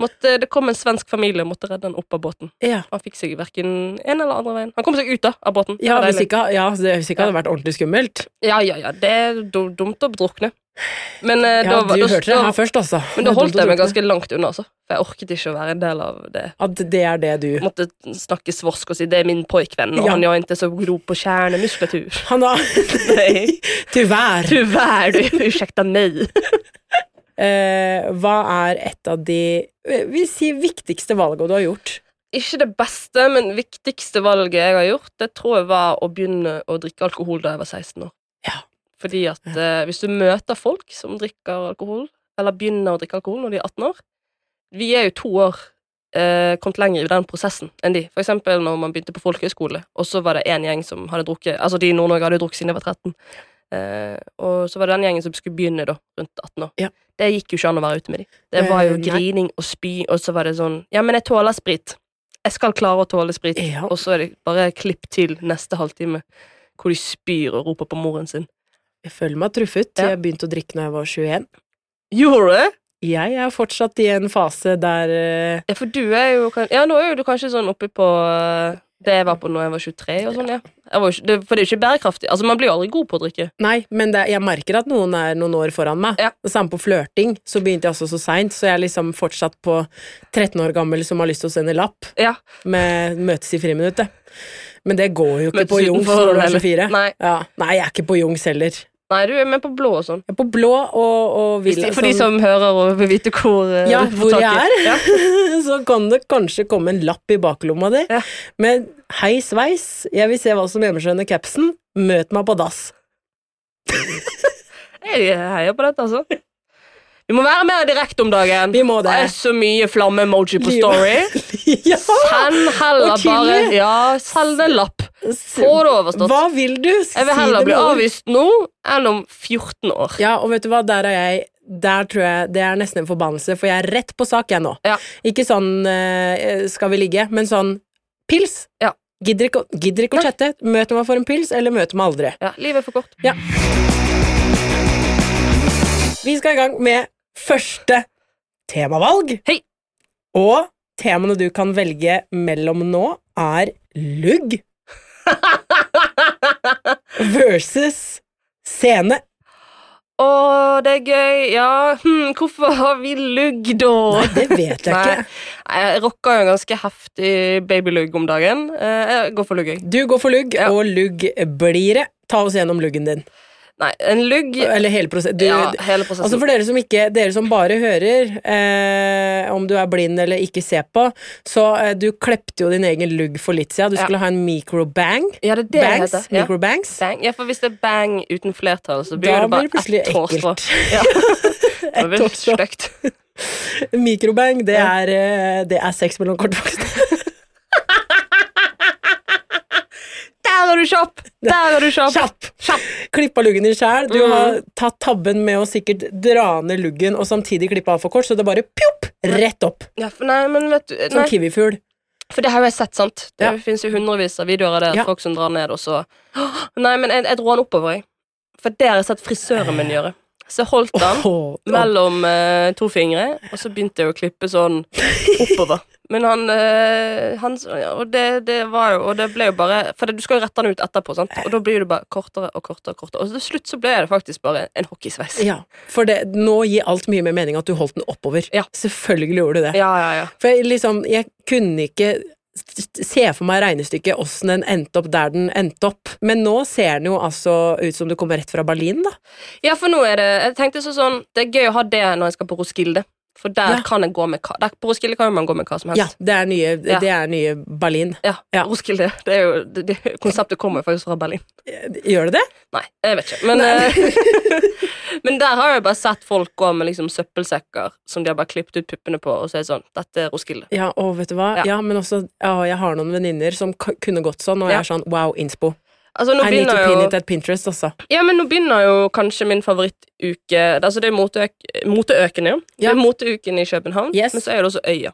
Måtte, 0.00 0.38
det 0.42 0.48
kom 0.52 0.68
en 0.68 0.74
svensk 0.78 1.08
familie 1.12 1.42
og 1.44 1.50
måtte 1.52 1.68
redde 1.70 1.86
han 1.90 1.94
opp 2.00 2.12
av 2.16 2.20
båten. 2.24 2.50
Ja. 2.64 2.82
Han 2.90 3.00
fikk 3.04 3.16
seg 3.20 3.36
verken 3.38 3.98
en 4.04 4.20
eller 4.20 4.34
andre 4.40 4.54
veien. 4.56 4.72
Han 4.76 4.84
kom 4.86 4.96
seg 4.98 5.08
ut 5.12 5.22
da, 5.22 5.34
av 5.42 5.54
båten. 5.54 5.76
Ja, 5.84 6.00
hvis 6.06 6.20
ikke, 6.24 6.46
ja, 6.54 6.70
det- 6.70 6.96
hvis 7.02 7.10
ikke 7.12 7.22
hadde 7.26 7.34
det 7.34 7.40
vært 7.44 7.52
ordentlig 7.52 7.74
skummelt. 7.76 8.26
Ja, 8.42 8.60
ja, 8.64 8.76
ja. 8.76 8.92
Det 8.92 9.10
er 9.10 9.42
dumt 9.52 10.00
å 10.02 10.08
drukne. 10.12 10.52
Men 11.26 11.42
eh, 11.44 11.64
Ja, 11.66 11.82
da, 11.82 11.94
du 11.94 12.00
da, 12.00 12.06
hørte 12.08 12.30
det 12.30 12.36
her 12.40 12.52
først, 12.56 12.76
altså. 12.78 13.02
men 13.16 13.26
da 13.26 13.32
holdt 13.36 13.54
jeg 13.58 13.68
meg 13.68 13.76
ganske 13.76 14.00
langt 14.06 14.32
unna, 14.32 14.48
altså. 14.48 14.64
For 14.88 14.94
jeg 14.96 15.04
orket 15.04 15.30
ikke 15.34 15.50
å 15.50 15.56
være 15.58 15.70
en 15.74 15.80
del 15.82 16.00
av 16.00 16.20
det. 16.32 16.44
At 16.58 16.74
det 16.94 17.02
er 17.04 17.18
det 17.20 17.34
du 17.42 17.48
Måtte 17.60 17.86
snakke 18.16 18.54
svorsk 18.54 18.90
og 18.94 18.96
si 18.96 19.04
'det 19.04 19.18
er 19.20 19.24
min 19.28 19.44
pojkvenn', 19.44 19.98
og 19.98 20.06
Ja. 20.06 20.10
han 20.12 20.24
er 20.24 20.40
ikke 20.40 20.56
så 20.56 20.70
god 20.70 21.00
på 21.04 21.14
kjernemuskulatur. 21.14 22.08
Han 22.30 22.42
har 22.42 22.56
Tyvärr. 23.92 24.42
Tyvärr, 24.48 25.12
du, 25.12 25.44
ursäkta 25.44 25.84
mig. 25.84 26.28
Eh, 27.40 28.10
hva 28.20 28.36
er 28.68 28.80
et 28.90 29.08
av 29.08 29.20
de 29.24 29.42
eh, 29.64 30.06
vi 30.12 30.26
sier 30.28 30.58
viktigste 30.60 31.16
valgene 31.16 31.48
du 31.48 31.56
har 31.56 31.64
gjort? 31.64 31.94
Ikke 32.36 32.60
det 32.60 32.68
beste, 32.78 33.26
men 33.32 33.54
viktigste 33.56 34.20
valget 34.22 34.60
jeg 34.60 34.76
har 34.76 34.86
gjort, 34.86 35.12
det 35.18 35.32
tror 35.38 35.56
jeg 35.56 35.68
var 35.70 35.98
å 36.04 36.10
begynne 36.12 36.60
å 36.70 36.76
drikke 36.82 37.08
alkohol 37.08 37.40
da 37.42 37.54
jeg 37.54 37.62
var 37.62 37.70
16 37.70 38.04
år. 38.06 38.12
Ja. 38.46 38.58
Fordi 39.00 39.24
at 39.32 39.50
eh, 39.50 39.82
hvis 39.88 40.02
du 40.04 40.12
møter 40.12 40.58
folk 40.58 40.92
som 40.94 41.16
drikker 41.18 41.72
alkohol, 41.72 42.06
eller 42.38 42.56
begynner 42.56 42.94
å 42.94 43.00
drikke 43.00 43.18
alkohol 43.18 43.42
når 43.44 43.54
de 43.54 43.60
er 43.60 43.66
18 43.66 43.86
år 43.90 43.98
Vi 44.80 44.86
er 44.96 45.08
jo 45.08 45.16
to 45.18 45.30
år 45.42 45.56
eh, 46.16 46.54
kommet 46.62 46.78
lenger 46.80 47.04
i 47.04 47.10
den 47.10 47.26
prosessen 47.28 47.72
enn 47.82 47.96
de. 47.96 48.04
For 48.14 48.22
eksempel 48.22 48.62
når 48.62 48.78
man 48.80 48.94
begynte 48.94 49.14
på 49.16 49.22
folkehøyskole, 49.24 49.82
og 49.96 50.06
så 50.06 50.22
var 50.24 50.38
det 50.38 50.46
én 50.48 50.64
gjeng 50.68 50.84
som 50.86 51.08
hadde 51.10 51.26
drukket 51.28 51.58
Altså 51.58 51.80
de 51.80 51.90
i 51.90 51.96
Nord-Norge 51.96 52.28
hadde 52.28 52.40
drukket 52.42 52.60
siden 52.60 52.74
de 52.74 52.78
var 52.78 52.86
13. 52.92 53.16
Eh, 53.70 54.18
og 54.42 54.66
så 54.70 54.80
var 54.80 54.90
det 54.90 54.96
den 54.96 55.06
gjengen 55.06 55.24
som 55.24 55.34
skulle 55.36 55.56
begynne 55.56 55.86
da, 55.86 55.94
rundt 56.18 56.42
18 56.42 56.66
år. 56.66 56.70
Ja. 56.80 56.90
Det 57.20 57.28
gikk 57.34 57.52
jo 57.52 57.60
ikke 57.60 57.70
an 57.70 57.80
å 57.80 57.84
være 57.84 58.02
ute 58.02 58.12
med 58.14 58.22
de. 58.22 58.28
Det 58.56 58.62
var 58.66 58.84
jo 58.88 58.94
Eh, 58.96 59.02
grining 59.04 59.50
og 59.54 59.66
spy, 59.66 59.94
og 60.08 60.22
så 60.22 60.34
var 60.34 60.48
det 60.48 60.56
sånn 60.58 60.80
Ja, 60.90 61.02
men 61.02 61.18
jeg 61.18 61.28
tåler 61.30 61.54
sprit. 61.56 61.96
Jeg 62.40 62.56
skal 62.56 62.72
klare 62.72 63.04
å 63.04 63.08
tåle 63.08 63.34
sprit. 63.36 63.60
Ja. 63.60 63.84
Og 63.86 63.98
så 64.00 64.14
er 64.14 64.18
det 64.18 64.30
bare 64.44 64.70
klipp 64.72 65.06
til 65.12 65.36
neste 65.42 65.76
halvtime 65.76 66.22
hvor 66.80 66.90
de 66.90 66.96
spyr 66.96 67.52
og 67.52 67.66
roper 67.68 67.90
på 67.90 67.98
moren 68.00 68.26
sin. 68.26 68.46
Jeg 69.04 69.12
føler 69.12 69.36
meg 69.36 69.52
truffet. 69.52 69.92
Ja. 69.98 70.14
Jeg 70.14 70.22
begynte 70.24 70.48
å 70.48 70.52
drikke 70.52 70.76
når 70.76 70.86
jeg 70.86 70.94
var 70.96 71.10
21. 71.14 71.48
Gjorde 72.16 72.54
det? 72.56 72.68
Jeg 73.00 73.36
er 73.40 73.52
fortsatt 73.52 74.00
i 74.02 74.10
en 74.12 74.28
fase 74.28 74.74
der 74.76 75.08
uh... 75.08 75.62
Ja, 75.68 75.76
for 75.76 75.88
du 75.88 76.12
er 76.12 76.34
jo 76.36 76.50
Ja, 76.68 76.84
nå 76.88 76.98
er 77.00 77.12
jo 77.12 77.20
du 77.20 77.24
kanskje 77.24 77.52
sånn 77.52 77.70
oppe 77.72 77.88
på 77.88 78.04
eh, 78.04 78.80
det 79.00 79.16
var 79.24 79.36
på 79.40 79.48
når 79.48 79.62
jeg 79.64 79.72
var 79.72 79.82
23 79.84 80.16
og 80.28 80.34
sånn, 80.36 80.48
ja. 80.52 80.58
Ikke, 80.90 81.22
det, 81.24 81.36
for 81.46 81.54
det 81.54 81.62
er 81.62 81.64
jo 81.64 81.68
ikke 81.70 81.82
bærekraftig. 81.84 82.28
Altså, 82.34 82.46
man 82.48 82.58
blir 82.60 82.66
jo 82.68 82.72
aldri 82.74 82.88
god 82.92 83.06
på 83.08 83.16
å 83.16 83.22
drikke. 83.22 83.46
Nei, 83.62 83.76
men 83.94 84.10
det, 84.12 84.24
jeg 84.32 84.42
merker 84.42 84.80
at 84.80 84.88
noen 84.90 85.14
er 85.16 85.38
noen 85.38 85.54
år 85.56 85.72
foran 85.72 86.00
meg. 86.02 86.18
Ja. 86.20 86.32
Det 86.42 86.50
samme 86.52 86.72
på 86.72 86.80
flørting. 86.82 87.36
Så 87.48 87.62
begynte 87.64 87.86
jeg 87.88 87.94
også 87.94 88.08
så 88.10 88.18
seint, 88.20 88.52
så 88.56 88.66
jeg 88.68 88.74
er 88.74 88.82
liksom 88.84 89.12
fortsatt 89.16 89.54
på 89.64 89.78
13 90.34 90.60
år 90.64 90.74
gammel 90.76 91.04
som 91.06 91.22
har 91.22 91.30
lyst 91.30 91.46
til 91.46 91.52
å 91.52 91.54
sende 91.54 91.76
lapp 91.78 92.10
Ja. 92.20 92.34
med 92.64 93.22
møtes 93.22 93.54
i 93.56 93.62
friminuttet. 93.62 94.10
Men 94.84 94.96
det 94.96 95.10
går 95.14 95.34
jo 95.44 95.48
ikke 95.50 95.60
Møtes 95.62 95.72
på 95.74 95.80
Jungs 95.84 96.06
når 96.08 96.34
du 96.34 96.40
er 96.40 96.54
24. 96.58 96.90
Nei. 96.92 97.08
Ja. 97.20 97.34
Nei, 97.60 97.72
jeg 97.76 97.84
er 97.86 97.90
ikke 97.94 98.06
på 98.10 98.18
Jungs 98.20 98.44
heller. 98.48 98.82
Nei, 99.10 99.24
du 99.26 99.32
er 99.34 99.48
med 99.50 99.58
på 99.64 99.72
blå 99.74 99.90
og 99.98 100.04
sånn. 100.06 100.20
Er 100.30 100.36
på 100.38 100.44
blå 100.54 100.70
og, 100.70 101.32
og 101.40 101.64
vil 101.64 101.80
For 101.96 102.06
de 102.06 102.12
som 102.14 102.36
hører 102.42 102.76
og 102.78 102.92
vil 103.00 103.10
vite 103.10 103.32
hvor 103.34 103.66
eh, 103.74 103.88
Ja, 103.90 104.04
hvor 104.06 104.30
jeg 104.36 104.46
er. 104.46 104.74
Ja. 104.86 104.94
så 105.66 105.80
kan 105.86 106.06
det 106.12 106.22
kanskje 106.30 106.68
komme 106.70 106.94
en 106.94 107.02
lapp 107.06 107.34
i 107.34 107.40
baklomma 107.42 107.90
di 107.90 108.04
Ja. 108.06 108.20
med 108.62 108.86
'hei, 109.18 109.40
sveis, 109.42 110.06
jeg 110.14 110.30
vil 110.30 110.38
se 110.38 110.54
hva 110.54 110.68
som 110.70 110.82
gjemmer 110.86 111.02
seg 111.02 111.16
under 111.16 111.26
capsen, 111.26 111.72
møt 111.98 112.30
meg 112.30 112.46
på 112.46 112.54
dass'. 112.60 112.92
Jeg 115.10 115.34
heier 115.34 115.72
på 115.74 115.82
dette, 115.82 116.04
altså. 116.04 116.22
Vi 117.30 117.34
må 117.34 117.42
være 117.46 117.64
mer 117.66 117.86
direkte 117.88 118.24
om 118.24 118.30
dagen. 118.30 118.72
Vi 118.74 118.82
må 118.86 119.00
det. 119.02 119.10
Det 119.10 119.26
er 119.26 119.32
så 119.32 119.52
mye 119.54 119.86
flamme-emoji 119.90 120.58
på 120.62 120.72
story. 120.74 121.16
ja! 121.90 121.98
Send 122.02 122.70
heller 122.78 123.14
bare 123.22 123.58
Ja, 123.74 123.92
send 124.22 124.60
en 124.60 124.74
lapp. 124.74 125.04
Få 125.20 125.70
det 125.84 125.92
overstått. 125.92 126.30
Hva 126.32 126.44
vil 126.54 126.78
du? 126.80 126.90
Jeg 126.90 127.26
vil 127.28 127.36
heller 127.36 127.64
bli 127.66 127.76
avvist 127.76 128.30
nå 128.30 128.46
enn 128.88 129.08
om 129.10 129.18
14 129.28 129.92
år. 129.92 130.16
Ja, 130.22 130.38
og 130.40 130.54
vet 130.54 130.64
du 130.64 130.70
hva, 130.72 130.80
der 130.86 131.08
er 131.08 131.16
jeg 131.16 131.48
der 131.70 132.06
tror 132.10 132.24
jeg 132.24 132.48
Det 132.50 132.62
er 132.66 132.78
nesten 132.80 133.04
en 133.04 133.06
forbannelse, 133.06 133.54
for 133.58 133.68
jeg 133.68 133.84
er 133.84 133.88
rett 133.94 134.10
på 134.18 134.26
sak, 134.26 134.50
jeg 134.50 134.62
nå. 134.64 134.72
Ja. 134.86 134.96
Ikke 135.22 135.44
sånn 135.46 135.86
eh, 135.86 136.66
'skal 136.66 136.90
vi 136.90 137.04
ligge', 137.04 137.28
men 137.30 137.46
sånn 137.46 137.76
pils. 138.26 138.66
Ja. 138.82 138.90
Gidder 139.22 139.50
ikke, 139.50 139.62
gidder 139.76 140.08
ikke 140.08 140.18
å 140.18 140.24
chatte. 140.24 140.54
Møter 140.64 140.96
meg 140.96 141.06
for 141.06 141.20
en 141.20 141.26
pils, 141.28 141.52
eller 141.52 141.70
møter 141.70 141.94
meg 141.94 142.10
aldri. 142.10 142.32
Ja, 142.40 142.52
livet 142.56 142.80
er 142.80 142.86
for 142.88 143.02
kort. 143.02 143.14
Ja. 143.22 143.36
Vi 146.24 146.36
skal 146.40 146.56
i 146.56 146.58
gang 146.58 146.78
med 146.82 147.06
første 147.38 148.04
temavalg. 148.70 149.36
Hei. 149.46 149.60
Og 150.34 150.70
temaene 151.00 151.36
du 151.38 151.50
kan 151.54 151.74
velge 151.76 152.22
mellom 152.32 152.82
nå, 152.90 153.04
er 153.38 153.72
lugg 153.94 154.58
versus 157.34 158.20
scene. 158.66 159.18
Å, 160.20 160.80
det 160.84 160.92
er 160.98 161.04
gøy. 161.08 161.36
Ja, 161.54 161.68
hm, 162.02 162.34
hvorfor 162.36 162.74
har 162.76 162.98
vi 163.00 163.14
lugg, 163.16 163.70
da? 163.80 163.92
Nei, 164.18 164.26
det 164.36 164.46
vet 164.50 164.84
jeg 164.84 164.92
ikke. 164.92 165.14
Nei, 165.70 165.78
jeg 165.86 166.02
rocker 166.04 166.34
jo 166.36 166.42
en 166.44 166.50
ganske 166.50 166.76
heftig 166.82 167.30
babylugg 167.70 168.18
om 168.20 168.26
dagen. 168.28 168.66
Eh, 168.76 169.12
Jeg 169.14 169.34
går 169.38 169.48
for 169.48 169.56
lugg, 169.56 169.70
jeg. 169.72 169.80
Du 169.88 170.00
går 170.10 170.20
for 170.20 170.34
lugg, 170.34 170.52
Ja. 170.58 170.68
og 170.74 170.84
lugg 170.84 171.24
blir 171.56 172.02
det. 172.02 172.06
Ta 172.28 172.42
oss 172.44 172.54
gjennom 172.58 172.82
luggen 172.84 173.08
din. 173.08 173.24
Nei, 173.80 173.90
en 174.12 174.18
lugg 174.28 174.56
Eller 174.60 174.92
hele 174.92 175.08
prosessen. 175.08 175.38
Du, 175.40 175.46
Ja, 175.46 175.70
hele 175.86 176.04
prosessen. 176.04 176.26
Altså 176.26 176.38
For 176.42 176.50
dere 176.50 176.64
som, 176.68 176.76
ikke, 176.76 177.06
dere 177.16 177.32
som 177.32 177.46
bare 177.48 177.78
hører, 177.80 178.34
eh, 178.44 179.50
om 179.54 179.64
du 179.66 179.72
er 179.80 179.86
blind 179.88 180.20
eller 180.20 180.36
ikke 180.36 180.60
ser 180.62 180.84
på, 180.92 181.06
så 181.48 181.64
eh, 181.80 181.94
du 181.96 182.10
klepte 182.12 182.66
jo 182.66 182.68
din 182.74 182.84
egen 182.84 183.14
lugg 183.16 183.38
for 183.40 183.56
litt 183.56 183.72
siden. 183.72 183.94
Du 183.94 183.96
Ja. 183.96 184.04
skulle 184.04 184.20
ha 184.20 184.28
en 184.28 184.42
microbang. 184.44 185.24
ja, 185.42 185.54
det 185.56 185.62
er 185.62 185.62
det 185.62 185.72
det 185.72 185.80
Bangs. 185.86 186.12
heter. 186.12 186.26
Ja. 186.30 186.42
Microbangs. 186.44 186.92
Bang. 187.00 187.24
Ja, 187.24 187.32
for 187.32 187.44
hvis 187.48 187.60
det 187.64 187.72
er 187.72 187.78
bang 187.80 188.18
uten 188.30 188.52
flertall, 188.54 189.04
så 189.08 189.16
blir 189.16 189.32
Da 189.32 189.40
det 189.46 189.50
bare 189.50 189.68
blir 189.72 189.90
det 189.96 190.08
ett 190.08 190.14
ekkelt. 190.14 190.68
Ja. 190.92 191.02
et 191.94 192.10
blir 192.12 192.28
stygt. 192.36 192.90
Mikrobang, 193.96 194.60
det 194.68 194.76
er, 194.76 195.08
eh, 195.08 195.64
det 195.64 195.78
er 195.80 195.92
sex 195.96 196.18
mellom 196.20 196.36
kortvokste. 196.36 196.84
Der 200.60 200.72
er 200.74 200.76
du 200.76 200.84
kjapp! 200.90 201.22
Der 201.46 201.74
er 201.76 201.80
du 201.80 201.88
kjapp! 201.90 202.48
Kjapp! 202.60 202.80
Klippa 203.16 203.42
luggen 203.46 203.64
din 203.64 203.74
sjæl. 203.74 204.08
Du 204.12 204.18
Mm. 204.26 204.30
har 204.32 204.58
tatt 204.76 204.98
tabben 205.00 205.44
med 205.44 205.56
å 205.58 205.64
sikkert 205.68 206.04
dra 206.20 206.60
ned 206.60 206.80
luggen 206.80 207.16
og 207.16 207.24
samtidig 207.26 207.70
klippe 207.70 207.88
av 207.94 208.00
for 208.02 208.10
kort, 208.12 208.26
så 208.28 208.36
det 208.36 208.44
bare 208.44 208.62
pjopp! 208.62 209.08
Rett 209.24 209.62
opp. 209.64 209.84
Ja, 210.00 210.10
nei, 210.20 210.46
men 210.48 210.68
vet 210.70 210.86
du 210.88 210.96
Som 211.10 211.24
kiwifugl. 211.28 211.78
For 212.32 212.42
det 212.42 212.50
har 212.52 212.62
jeg 212.62 212.72
sett, 212.76 212.94
sant? 212.94 213.30
Det 213.38 213.44
Ja. 213.44 213.56
finnes 213.58 213.82
jo 213.84 213.90
hundrevis 213.90 214.38
av 214.40 214.46
videoer 214.46 214.76
av 214.76 214.80
det. 214.80 214.94
Ja. 214.96 215.04
Folk 215.04 215.20
som 215.20 215.34
drar 215.34 215.50
ned, 215.50 215.70
og 215.70 215.78
så 215.78 216.04
Nei, 216.76 216.96
men 216.96 217.10
jeg, 217.10 217.24
jeg 217.24 217.36
dro 217.36 217.50
den 217.56 217.64
oppover, 217.64 217.94
jeg. 217.96 218.04
For 218.60 218.70
det 218.70 218.88
har 218.88 218.96
jeg 219.00 219.06
sett 219.06 219.20
frisøren 219.24 219.74
min 219.76 219.88
gjøre. 219.90 220.14
Så 220.48 220.62
jeg 220.62 220.66
holdt 220.70 220.92
den 220.92 221.22
Åh, 221.24 221.56
mellom 221.66 222.24
eh, 222.24 222.72
to 222.72 222.88
fingre, 222.88 223.38
og 223.52 223.58
så 223.58 223.68
begynte 223.72 224.02
jeg 224.04 224.08
å 224.12 224.16
klippe 224.16 224.48
sånn 224.50 224.84
oppover. 225.40 225.80
Men 226.10 226.24
han, 226.26 226.40
eh, 226.50 227.38
han 227.38 227.56
Og 227.94 228.08
det, 228.10 228.24
det 228.48 228.64
var 228.72 228.96
jo 228.96 229.02
Og 229.10 229.18
det 229.20 229.28
ble 229.34 229.46
jo 229.50 229.54
bare 229.60 229.92
For 229.98 230.10
du 230.10 230.22
skal 230.24 230.40
jo 230.40 230.44
rette 230.44 230.64
den 230.64 230.74
ut 230.74 230.82
etterpå, 230.82 231.14
sant? 231.14 231.36
og 231.44 231.52
da 231.54 231.60
blir 231.62 231.84
det 231.84 231.90
bare 231.90 232.06
kortere 232.10 232.50
og 232.50 232.64
kortere. 232.66 232.96
Og 232.96 233.04
kortere 233.04 233.22
Og 233.22 233.30
til 233.36 233.44
slutt 233.44 233.70
så 233.70 233.78
ble 233.80 233.94
det 234.02 234.10
faktisk 234.10 234.42
bare 234.42 234.66
en 234.74 234.88
hockeysveis. 234.90 235.38
Ja, 235.46 235.60
for 235.90 236.08
det, 236.08 236.22
nå 236.34 236.60
gir 236.68 236.88
alt 236.90 237.06
mye 237.10 237.22
mer 237.26 237.36
mening 237.36 237.58
at 237.58 237.68
du 237.68 237.76
holdt 237.78 237.96
den 237.98 238.06
oppover. 238.10 238.46
Ja. 238.54 238.64
Selvfølgelig 238.76 239.40
gjorde 239.40 239.60
du 239.60 239.66
det. 239.68 239.72
Ja, 239.78 239.90
ja, 240.02 240.10
ja. 240.20 240.26
For 240.42 240.50
jeg, 240.52 240.66
liksom, 240.68 241.02
jeg 241.08 241.30
kunne 241.48 241.86
ikke 241.88 242.12
se 243.06 243.24
for 243.36 243.46
meg 243.48 243.62
regnestykket 243.64 244.18
åssen 244.20 244.50
den 244.52 244.64
endte 244.68 245.00
opp 245.00 245.08
der 245.12 245.32
den 245.34 245.48
endte 245.56 245.92
opp. 245.92 246.12
Men 246.24 246.42
nå 246.44 246.60
ser 246.68 246.98
den 246.98 247.10
jo 247.12 247.20
altså 247.22 247.54
ut 247.80 247.96
som 247.96 248.10
du 248.10 248.16
kommer 248.18 248.40
rett 248.40 248.50
fra 248.50 248.64
Berlin, 248.66 249.04
da. 249.06 249.14
Ja, 249.64 249.76
for 249.78 249.92
nå 249.92 250.02
er 250.06 250.20
det 250.20 250.28
Jeg 250.30 250.56
tenkte 250.58 250.82
sånn 250.84 251.22
Det 251.36 251.46
er 251.46 251.54
gøy 251.54 251.70
å 251.70 251.76
ha 251.78 251.84
det 251.86 252.04
når 252.18 252.30
jeg 252.30 252.38
skal 252.38 252.50
på 252.50 252.58
Roskilde. 252.60 253.04
For 253.40 253.48
der 253.56 253.78
Ja. 253.78 253.80
kan 253.84 254.02
jeg 254.04 254.12
gå 254.12 254.26
med 254.28 254.40
hva 254.44 254.68
På 254.80 254.90
Roskilde 254.90 255.16
kan 255.16 255.32
man 255.32 255.46
gå 255.48 255.54
med 255.56 255.66
hva 255.66 255.78
som 255.80 255.90
helst. 255.90 256.16
Ja, 256.20 256.24
det 256.24 256.34
er 256.34 256.46
nye, 256.50 256.70
Ja. 256.84 256.98
det 257.00 257.08
er 257.08 257.26
nye 257.26 257.54
Berlin. 257.56 258.16
Ja, 258.22 258.34
Ja. 258.52 258.64
Roskilde. 258.68 259.10
Det 259.24 259.34
er 259.34 259.42
jo, 259.42 259.64
det, 259.64 259.86
det, 259.86 259.96
konseptet 260.20 260.58
kommer 260.58 260.82
faktisk 260.84 261.04
fra 261.08 261.16
Berlin. 261.16 261.40
Gjør 262.04 262.28
det 262.30 262.32
det? 262.38 262.44
Nei, 262.72 262.82
jeg 263.04 263.16
vet 263.16 263.32
ikke. 263.32 263.46
Men, 263.46 263.60
eh, 263.60 264.60
men 265.24 265.38
der 265.38 265.56
har 265.56 265.72
jeg 265.74 265.82
bare 265.82 265.94
sett 265.98 266.24
folk 266.24 266.52
gå 266.56 266.72
med 266.76 266.90
liksom 266.90 267.08
søppelsekker 267.08 267.90
som 268.06 268.24
de 268.24 268.30
har 268.30 268.34
bare 268.38 268.46
klippet 268.46 268.76
ut 268.76 268.86
puppene 268.86 269.18
på, 269.18 269.30
og 269.30 269.48
så 269.50 269.58
er 269.58 269.64
det 269.64 269.70
sånn 269.72 269.84
Dette 269.96 270.26
er 270.26 270.30
Roskilde. 270.34 270.66
Ja, 270.70 270.92
og 270.96 271.16
vet 271.18 271.32
du 271.32 271.36
hva? 271.38 271.64
Ja. 271.64 271.80
Men 271.80 271.96
også 271.96 272.26
ja, 272.42 272.54
Jeg 272.68 272.76
har 272.76 272.96
noen 272.96 273.12
venninner 273.12 273.56
som 273.56 273.72
kunne 273.74 274.22
gått 274.22 274.44
sånn, 274.44 274.62
og 274.62 274.70
jeg 274.70 274.78
er 274.82 274.90
sånn 274.92 275.06
wow, 275.06 275.32
innspo. 275.36 275.74
Altså, 276.18 276.34
nå 276.34 276.42
I 276.44 276.50
need 276.50 276.66
to 276.68 276.76
pin 276.76 277.00
it 277.06 277.14
at 277.14 277.26
Pinterest, 277.26 277.66
altså. 277.70 277.92
Ja, 278.10 278.22
men 278.26 278.36
nå 278.36 278.48
begynner 278.50 278.82
jo 278.84 279.08
kanskje 279.14 279.46
min 279.46 279.62
favorittuke 279.62 280.62
Altså, 280.82 281.00
det 281.00 281.08
er 281.10 281.16
moteøk, 281.16 281.52
moteøken, 281.86 282.46
ja. 282.50 282.56
Det 282.78 282.88
er 282.90 282.94
moteuken 282.98 283.58
i 283.58 283.64
København, 283.64 284.14
Yes. 284.14 284.34
men 284.34 284.42
så 284.42 284.50
er 284.52 284.56
det 284.62 284.70
også 284.72 284.80
Øya. 284.86 285.12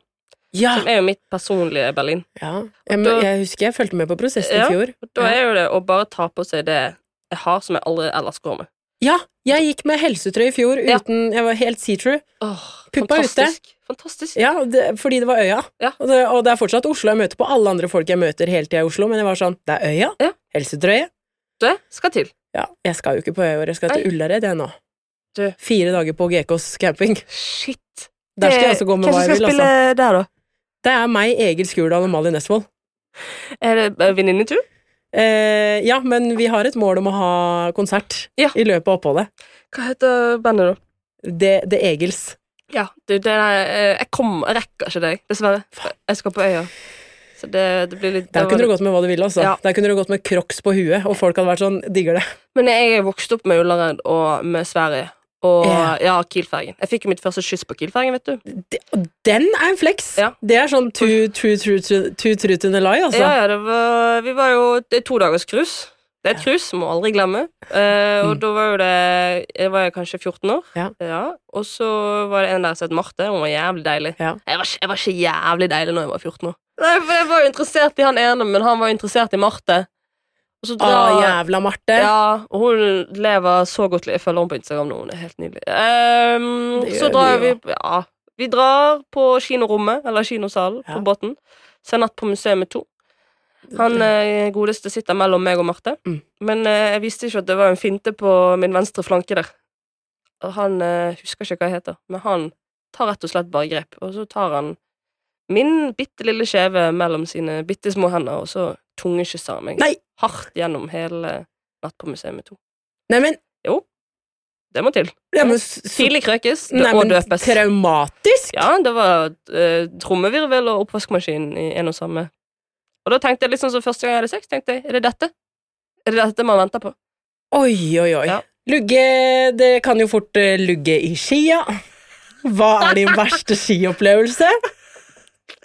Ja! 0.56 0.76
Som 0.78 0.88
er 0.88 0.96
jo 0.96 1.02
mitt 1.02 1.20
personlige 1.30 1.92
Berlin. 1.94 2.24
ja. 2.42 2.62
Jeg, 2.88 3.04
da- 3.04 3.20
jeg 3.20 3.38
husker 3.44 3.66
jeg 3.66 3.74
fulgte 3.74 3.96
med 3.96 4.08
på 4.08 4.16
prosessen 4.16 4.56
Ja. 4.56 4.66
i 4.66 4.72
fjor. 4.72 4.94
Og 5.02 5.08
da 5.14 5.22
er 5.28 5.42
jo 5.48 5.54
det 5.54 5.68
å 5.70 5.80
bare 5.84 6.06
ta 6.06 6.28
på 6.28 6.44
seg 6.46 6.64
det 6.64 6.94
jeg 7.30 7.38
har, 7.38 7.60
som 7.60 7.74
jeg 7.76 7.82
aldri 7.86 8.10
ellers 8.14 8.38
går 8.38 8.58
med. 8.58 8.66
Ja, 9.02 9.18
jeg 9.44 9.60
gikk 9.76 9.84
med 9.84 10.00
helsetrøye 10.00 10.48
i 10.48 10.52
fjor 10.56 10.78
Ja. 10.82 10.96
uten 10.96 11.32
Jeg 11.34 11.44
var 11.44 11.54
helt 11.54 11.78
see-through. 11.78 12.20
Åh, 12.40 12.62
Puppa 12.92 13.16
fantastisk. 13.16 13.74
Fantastisk. 13.86 14.36
Ja, 14.36 14.64
det, 14.64 14.98
fordi 14.98 15.20
det 15.20 15.26
var 15.28 15.36
Øya. 15.36 15.62
Ja. 15.80 15.90
Og, 16.00 16.08
det, 16.08 16.26
og 16.26 16.42
det 16.44 16.52
er 16.52 16.56
fortsatt 16.56 16.86
Oslo. 16.86 17.10
Jeg 17.12 17.18
møter 17.18 17.36
på 17.36 17.46
alle 17.48 17.68
andre 17.70 17.88
folk 17.88 18.08
jeg 18.08 18.18
møter 18.18 18.48
hele 18.48 18.66
tida 18.66 18.80
i 18.80 18.86
Oslo, 18.88 19.06
men 19.08 19.18
jeg 19.18 19.26
var 19.26 19.34
sånn 19.36 19.56
Det 19.66 19.76
er 19.82 19.92
Øya. 19.92 20.32
Helsetrøye. 20.56 21.06
Det 21.62 21.74
skal 21.92 22.12
til. 22.12 22.30
Ja, 22.56 22.64
jeg 22.84 22.96
skal 22.98 23.16
jo 23.16 23.24
ikke 23.24 23.34
på 23.36 23.44
Øya. 23.44 23.64
Jeg 23.68 23.76
skal 23.78 23.92
til. 23.94 24.06
Ullared, 24.10 24.44
jeg 24.44 24.56
nå. 24.58 24.68
Du. 25.36 25.44
Fire 25.60 25.92
dager 25.92 26.16
på 26.16 26.28
GKs 26.32 26.70
camping. 26.80 27.16
Shit. 27.28 28.08
Der 28.40 28.52
skal 28.52 28.66
jeg 28.66 28.76
også 28.76 28.86
gå 28.88 28.96
med 29.00 29.08
hva 29.08 29.12
som 29.12 29.20
Hvem 29.20 29.36
skal 29.36 29.50
spille 29.50 29.66
altså. 29.66 29.96
der, 30.00 30.16
da? 30.18 30.24
Det 30.86 30.92
er 30.92 31.06
meg, 31.10 31.34
Egil 31.40 31.68
Skurdal 31.68 32.04
og 32.06 32.10
Malin 32.12 32.36
Nesvold. 32.36 32.64
Er 33.64 33.78
det 33.80 34.08
venninnetur? 34.16 34.60
Eh, 35.16 35.80
ja, 35.86 35.96
men 36.04 36.34
vi 36.36 36.48
har 36.52 36.68
et 36.68 36.76
mål 36.76 37.00
om 37.00 37.08
å 37.08 37.14
ha 37.16 37.30
konsert 37.76 38.26
Ja. 38.36 38.50
i 38.54 38.64
løpet 38.68 38.88
av 38.90 38.98
oppholdet. 38.98 39.46
Hva 39.72 39.86
heter 39.90 40.36
bandet, 40.44 40.74
da? 40.74 41.30
Det, 41.44 41.54
det 41.72 41.80
Egils. 41.88 42.36
Ja, 42.74 42.88
du, 43.08 43.16
det 43.22 43.32
er, 43.32 43.60
eh, 43.64 43.92
jeg 43.96 44.10
kom, 44.12 44.42
jeg 44.46 44.58
rekker 44.60 44.90
ikke 44.92 45.04
deg, 45.06 45.22
dessverre. 45.32 45.64
Jeg 46.10 46.20
skal 46.20 46.34
på 46.36 46.44
øya. 46.44 46.64
Det, 47.52 47.66
det 47.90 47.98
blir 48.00 48.14
litt 48.20 48.30
Der 48.34 48.48
kunne 48.50 48.66
du 48.66 48.70
gått 48.70 48.84
med 48.84 48.94
hva 48.94 49.02
du 49.04 49.08
ville, 49.10 49.26
altså. 49.28 49.42
Ja. 49.44 49.56
Der 49.62 49.76
kunne 49.76 49.90
du 49.90 49.96
gått 49.98 50.12
med 50.12 50.22
crocs 50.26 50.62
på 50.64 50.74
huet, 50.76 51.06
og 51.06 51.16
folk 51.18 51.36
hadde 51.38 51.50
vært 51.50 51.64
sånn 51.64 51.80
Digger 51.92 52.20
det. 52.20 52.24
Men 52.58 52.70
jeg 52.72 52.98
er 52.98 53.06
vokst 53.06 53.32
opp 53.36 53.46
med 53.48 53.62
Ullared 53.62 54.02
og 54.04 54.44
med 54.44 54.66
Sverige. 54.68 55.10
Og 55.46 55.66
Ja. 55.68 55.96
ja, 56.00 56.14
Kielfergen. 56.22 56.74
Jeg 56.80 56.88
fikk 56.88 57.04
jo 57.04 57.10
mitt 57.12 57.20
første 57.22 57.42
kyss 57.44 57.64
på 57.68 57.76
Kielfergen, 57.78 58.16
vet 58.16 58.24
du. 58.24 58.38
De, 58.72 58.78
den 59.28 59.44
er 59.60 59.68
en 59.68 59.76
flex! 59.78 60.16
Ja. 60.18 60.30
Det 60.42 60.56
er 60.56 60.70
sånn 60.72 60.88
to 60.92 61.06
true, 61.06 61.56
true, 61.60 61.78
true, 61.78 62.36
to 62.56 62.70
the 62.72 62.80
lie, 62.80 63.04
altså. 63.04 63.20
Ja, 63.20 63.42
ja, 63.42 63.46
det 63.52 63.58
var, 63.62 64.22
vi 64.26 64.32
var 64.32 64.50
jo 64.54 64.64
Det 64.80 65.02
er 65.02 65.06
to 65.06 65.18
dagers 65.22 65.44
cruise. 65.46 65.92
Det 66.26 66.32
er 66.32 66.38
et 66.40 66.42
kryss, 66.42 66.72
må 66.74 66.88
aldri 66.90 67.12
glemme. 67.14 67.44
Eh, 67.70 68.20
og 68.26 68.32
Mm. 68.34 68.40
da 68.42 68.48
var 68.56 68.70
jo 68.72 68.76
det 68.82 69.46
Jeg 69.54 69.70
var 69.70 69.90
kanskje 69.94 70.18
14 70.18 70.50
år. 70.50 70.64
Ja. 70.74 71.22
Og 71.54 71.62
så 71.64 71.86
var 72.28 72.42
det 72.42 72.50
en 72.56 72.62
der 72.66 72.74
som 72.74 72.88
het 72.88 72.96
Marte. 72.98 73.28
Hun 73.30 73.40
var 73.40 73.46
jævlig 73.52 73.84
deilig. 73.86 74.14
Ja. 74.18 74.34
Jeg, 74.46 74.58
var 74.58 74.66
jeg 74.82 74.88
var 74.90 74.96
ikke 74.96 75.14
jævlig 75.22 75.68
deilig 75.70 75.94
når 75.94 76.02
jeg 76.02 76.10
var 76.10 76.18
14 76.18 76.48
år. 76.50 76.56
Nei, 76.82 76.94
for 77.00 77.12
Jeg 77.14 77.28
var 77.30 77.40
jo 77.40 77.46
interessert 77.52 77.98
i 77.98 78.02
han 78.02 78.18
ene, 78.18 78.44
men 78.44 78.62
han 78.62 78.78
var 78.80 78.88
jo 78.90 78.94
interessert 78.98 79.32
i 79.32 79.36
Marte. 79.40 79.86
Og 80.62 80.68
så 80.70 80.74
Å, 80.74 80.78
drar- 80.82 81.22
jævla 81.22 81.60
Marte. 81.62 81.96
Ja, 82.02 82.40
og 82.50 82.58
hun 82.60 83.06
lever 83.14 83.64
så 83.70 83.86
godt 83.88 84.06
Jeg 84.10 84.20
følger 84.20 84.40
henne 84.42 84.48
på 84.50 84.58
Instagram 84.58 84.88
nå, 84.88 84.98
hun 85.04 85.10
er 85.14 85.16
helt 85.22 85.38
nydelig. 85.38 85.62
Um, 85.68 86.82
så 86.90 87.08
drar 87.12 87.38
vi 87.38 87.54
Ja, 87.70 88.02
vi 88.38 88.48
drar 88.48 89.00
på 89.14 89.38
kinorommet, 89.40 90.02
eller 90.04 90.22
kinosalen, 90.24 90.82
Ja. 90.88 90.94
på 90.98 91.04
båten. 91.04 91.36
Ser 91.84 91.98
Natt 91.98 92.16
på 92.16 92.26
museet 92.26 92.68
2. 92.68 92.82
Han 93.78 94.02
eh, 94.02 94.50
godeste 94.54 94.90
sitter 94.92 95.16
mellom 95.18 95.42
meg 95.42 95.58
og 95.60 95.66
Marte. 95.68 95.96
Mm. 96.06 96.20
Men 96.48 96.66
eh, 96.66 96.92
jeg 96.96 97.02
visste 97.04 97.28
ikke 97.28 97.42
at 97.42 97.48
det 97.50 97.56
var 97.58 97.72
en 97.72 97.80
finte 97.80 98.12
på 98.16 98.32
min 98.60 98.74
venstre 98.76 99.04
flanke 99.06 99.38
der. 99.38 99.50
Og 100.44 100.52
han 100.58 100.80
eh, 100.84 101.16
husker 101.20 101.44
ikke 101.48 101.64
hva 101.64 101.70
jeg 101.70 101.78
heter, 101.80 101.96
men 102.12 102.22
han 102.26 102.48
tar 102.96 103.10
rett 103.10 103.24
og 103.26 103.32
slett 103.32 103.50
bare 103.52 103.70
grep. 103.72 103.98
Og 104.04 104.14
så 104.14 104.26
tar 104.30 104.54
han 104.56 104.74
min 105.52 105.92
bitte 105.96 106.26
lille 106.26 106.46
kjeve 106.48 106.88
mellom 106.96 107.26
sine 107.28 107.60
bitte 107.66 107.92
små 107.94 108.10
hender, 108.12 108.42
og 108.42 108.48
så 108.50 108.70
tungekysser 108.98 109.58
han 109.60 109.68
meg 109.68 109.82
Nei! 109.82 109.94
hardt 110.22 110.54
gjennom 110.56 110.88
hele 110.90 111.44
Natt 111.84 111.92
på 112.00 112.08
museet 112.08 112.34
med 112.34 112.46
to. 112.48 112.56
Neimen, 113.12 113.36
Det 114.76 114.82
må 114.84 114.90
til. 114.92 115.08
ja, 115.32 115.44
men 115.44 115.58
så- 115.58 115.80
Tidlig 115.88 116.22
krøkes 116.24 116.70
Nei, 116.72 116.92
og 116.92 117.08
døpes. 117.08 117.40
traumatisk! 117.40 118.52
Ja, 118.54 118.76
det 118.84 118.92
var 118.94 119.30
uh, 119.30 119.86
trommevirvel 120.00 120.68
og 120.68 120.82
oppvaskmaskin 120.84 121.56
i 121.56 121.72
en 121.80 121.88
og 121.88 121.94
samme. 121.94 122.28
Og 123.06 123.14
da 123.14 123.20
tenkte 123.22 123.46
jeg 123.46 123.60
sånn 123.62 123.70
som 123.76 123.84
første 123.84 124.02
gang 124.02 124.16
jeg 124.16 124.22
hadde 124.24 124.32
sex, 124.32 124.48
tenkte 124.50 124.74
jeg, 124.74 124.82
er 124.82 124.98
det 124.98 125.04
dette? 125.06 125.30
Er 126.02 126.14
det 126.14 126.24
dette 126.24 126.46
man 126.46 126.58
venter 126.58 126.82
på? 126.82 126.90
Oi, 127.54 127.76
oi, 128.02 128.10
oi. 128.18 128.26
Ja. 128.26 128.40
Lugge 128.66 129.02
Det 129.54 129.76
kan 129.86 130.00
jo 130.02 130.08
fort 130.10 130.34
eh, 130.40 130.58
lugge 130.58 130.96
i 131.06 131.12
skia. 131.18 131.60
Hva 132.42 132.72
er 132.88 132.98
din 132.98 133.12
verste 133.20 133.54
skiopplevelse? 133.58 134.48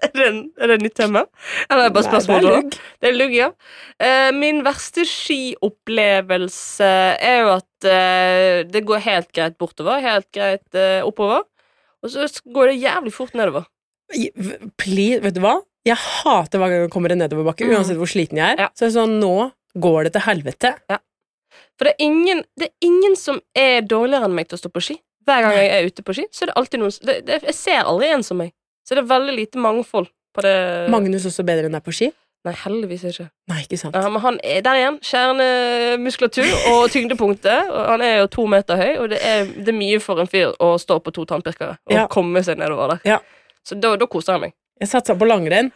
Er 0.01 0.11
det, 0.13 0.27
en, 0.27 0.37
er 0.57 0.69
det 0.69 0.75
et 0.77 0.85
nytt 0.85 0.95
tema? 0.97 1.23
Eller 1.65 1.87
er 1.87 1.89
det 1.89 1.95
bare 1.97 2.05
Nei, 2.05 2.11
spørsmål? 2.11 2.45
det 2.45 2.53
er? 2.53 2.77
Det 3.01 3.09
er 3.09 3.17
lugg, 3.17 3.33
ja. 3.37 3.49
Uh, 4.01 4.29
min 4.37 4.61
verste 4.65 5.05
skiopplevelse 5.09 6.89
er 7.21 7.41
jo 7.41 7.51
at 7.55 7.89
uh, 7.89 8.61
det 8.69 8.83
går 8.85 9.03
helt 9.05 9.29
greit 9.33 9.57
bortover, 9.61 10.01
helt 10.01 10.29
greit 10.33 10.77
uh, 10.77 11.01
oppover, 11.05 11.45
og 12.01 12.13
så 12.13 12.29
går 12.53 12.71
det 12.71 12.79
jævlig 12.81 13.13
fort 13.13 13.37
nedover. 13.37 13.65
Please, 14.81 15.21
vet 15.21 15.37
du 15.37 15.41
hva? 15.45 15.59
Jeg 15.85 15.97
hater 15.97 16.59
hver 16.61 16.69
gang 16.69 16.83
jeg 16.85 16.91
kommer 16.93 17.11
en 17.11 17.17
nedoverbakke, 17.23 17.65
Mm. 17.65 17.75
uansett 17.77 17.97
hvor 17.97 18.09
sliten 18.09 18.37
jeg 18.37 18.53
er. 18.55 18.59
Ja. 18.65 18.69
Så 18.77 18.85
er 18.85 18.93
sånn, 18.93 19.19
nå 19.19 19.51
går 19.79 20.03
det 20.05 20.13
til 20.13 20.21
helvete. 20.27 20.75
For 21.77 21.85
det 21.89 21.95
er, 21.97 22.03
ingen, 22.05 22.43
det 22.59 22.67
er 22.69 22.73
ingen 22.85 23.15
som 23.17 23.39
er 23.57 23.81
dårligere 23.81 24.25
enn 24.27 24.35
meg 24.35 24.47
til 24.47 24.57
å 24.57 24.61
stå 24.61 24.69
på 24.71 24.81
ski. 24.85 24.99
Hver 25.25 25.41
gang 25.41 25.53
jeg 25.57 25.69
er 25.71 25.85
ute 25.89 26.03
på 26.05 26.13
ski, 26.13 26.25
så 26.31 26.43
er 26.43 26.51
det 26.51 26.55
alltid 26.57 26.79
noen 26.79 27.05
det, 27.05 27.15
det, 27.25 27.41
Jeg 27.43 27.55
ser 27.55 27.83
aldri 27.83 28.09
en 28.13 28.23
som 28.23 28.37
meg. 28.37 28.51
Så 28.85 28.95
det 28.95 29.03
er 29.03 29.09
veldig 29.09 29.35
lite 29.37 29.57
mangfold 29.61 30.07
på 30.33 30.41
det 30.45 30.89
Magnus 30.89 31.25
også 31.25 31.43
bedre 31.45 31.65
enn 31.69 31.73
deg 31.77 31.83
på 31.83 31.93
ski? 31.93 32.11
Nei, 32.45 32.53
heldigvis 32.57 33.03
ikke. 33.05 33.27
Nei, 33.49 33.59
ikke 33.65 33.77
sant. 33.77 33.93
Ja, 33.95 34.09
men 34.09 34.21
han 34.23 34.39
er 34.43 34.61
der 34.65 34.77
igjen. 34.79 34.95
Kjernemuskulatur 35.05 36.47
og 36.71 36.89
tyngdepunktet. 36.93 37.69
Han 37.89 38.01
er 38.01 38.15
jo 38.23 38.27
to 38.33 38.45
meter 38.49 38.77
høy, 38.79 38.95
og 39.03 39.09
det 39.13 39.19
er, 39.21 39.45
det 39.45 39.69
er 39.69 39.77
mye 39.77 39.99
for 40.01 40.21
en 40.21 40.29
fyr 40.29 40.53
å 40.61 40.71
stå 40.81 40.97
på 41.05 41.13
to 41.13 41.25
tannpirkere 41.29 41.77
og 41.85 41.93
Ja. 41.93 42.07
komme 42.07 42.41
seg 42.43 42.57
nedover 42.57 42.95
der. 42.95 43.01
Ja. 43.05 43.19
Så 43.65 43.77
da, 43.79 43.95
da 43.95 44.05
koser 44.09 44.33
jeg 44.33 44.41
meg. 44.41 44.53
Jeg 44.81 44.89
satsa 44.89 45.13
på 45.17 45.29
langrenn 45.29 45.69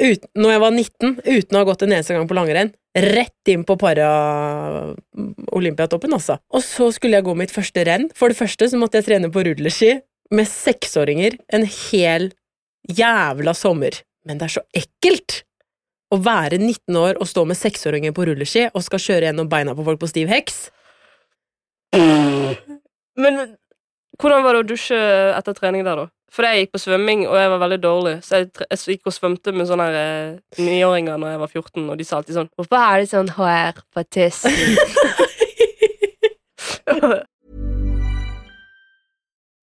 ut, 0.00 0.24
når 0.34 0.50
jeg 0.50 0.60
var 0.62 0.70
19, 0.74 1.20
uten 1.22 1.54
å 1.54 1.58
ha 1.60 1.64
gått 1.68 1.82
en 1.84 1.92
eneste 1.94 2.14
gang 2.16 2.28
på 2.30 2.36
langrenn. 2.36 2.70
Rett 2.94 3.48
inn 3.50 3.64
på 3.66 3.74
para-olympiatoppen, 3.78 6.12
altså. 6.14 6.34
Og 6.54 6.62
så 6.62 6.92
skulle 6.94 7.16
jeg 7.18 7.26
gå 7.26 7.34
mitt 7.38 7.54
første 7.54 7.84
renn. 7.86 8.10
For 8.14 8.28
det 8.30 8.38
første 8.38 8.68
så 8.70 8.76
måtte 8.78 8.96
jeg 9.00 9.06
trene 9.08 9.28
på 9.34 9.44
rulleski 9.46 9.92
med 10.34 10.46
seksåringer 10.50 11.32
en 11.54 11.64
hel 11.66 12.32
jævla 12.90 13.52
sommer. 13.58 13.92
Men 14.26 14.38
det 14.38 14.44
er 14.48 14.54
så 14.56 14.64
ekkelt 14.76 15.30
å 16.14 16.16
være 16.22 16.56
19 16.60 16.96
år 17.00 17.14
og 17.18 17.26
stå 17.30 17.40
med 17.48 17.56
seksåringer 17.58 18.12
på 18.14 18.24
rulleski 18.28 18.62
og 18.70 18.86
skal 18.86 19.00
kjøre 19.02 19.26
gjennom 19.30 19.50
beina 19.50 19.72
på 19.74 19.86
folk 19.86 19.98
på 20.02 20.10
stiv 20.10 20.28
heks. 20.30 20.56
Men 21.94 23.34
hvordan 24.20 24.44
var 24.46 24.52
det 24.54 24.62
å 24.62 24.70
dusje 24.74 25.00
etter 25.34 25.52
trening 25.56 25.82
der, 25.86 25.96
da? 26.04 26.06
Fordi 26.32 26.50
jeg 26.50 26.64
gikk 26.64 26.74
på 26.74 26.82
svømming, 26.82 27.26
og 27.28 27.36
jeg 27.38 27.50
var 27.52 27.60
veldig 27.62 27.80
dårlig. 27.82 28.14
Så 28.26 28.42
jeg, 28.42 28.50
jeg 28.70 28.96
gikk 28.96 29.10
og 29.10 29.14
svømte 29.14 29.54
med 29.54 29.68
sånne 29.70 29.86
eh, 29.98 30.38
niåringer 30.58 31.20
når 31.20 31.34
jeg 31.34 31.42
var 31.44 31.52
14, 31.52 31.90
og 31.90 32.00
de 32.00 32.06
sa 32.06 32.18
alltid 32.18 32.40
sånn 32.40 32.50
Hvorfor 32.58 32.80
er 32.80 33.02
det 33.02 33.12
sånn 33.12 33.34
hår 33.36 33.84
på 33.94 34.06
tissen? 34.14 34.54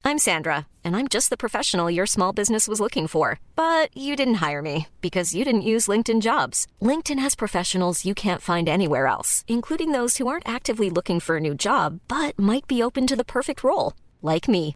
I'm 0.03 0.18
Sandra, 0.18 0.65
and 0.84 0.98
I'm 0.98 1.08
just 1.08 1.30
the 1.30 1.38
professional 1.38 1.89
your 1.89 2.08
small 2.08 2.34
business 2.34 2.68
was 2.68 2.80
looking 2.80 3.08
for. 3.08 3.39
But 3.56 3.96
you 3.96 4.15
didn't 4.15 4.41
hire 4.46 4.62
me 4.62 4.88
because 5.00 5.36
you 5.36 5.46
didn't 5.46 5.62
use 5.62 5.88
LinkedIn 5.88 6.22
jobs. 6.22 6.65
LinkedIn 6.82 7.20
has 7.20 7.36
professionals 7.36 8.06
you 8.06 8.15
can't 8.15 8.41
find 8.41 8.68
anywhere 8.68 9.08
else, 9.08 9.46
including 9.48 9.91
those 9.91 10.18
who 10.18 10.27
aren't 10.27 10.50
actively 10.50 10.89
looking 10.89 11.20
for 11.20 11.38
a 11.38 11.39
new 11.39 11.53
job 11.53 12.00
but 12.08 12.38
might 12.38 12.68
be 12.68 12.82
open 12.82 13.06
to 13.08 13.15
the 13.15 13.24
perfect 13.24 13.63
role, 13.63 13.94
like 14.22 14.48
me. 14.48 14.75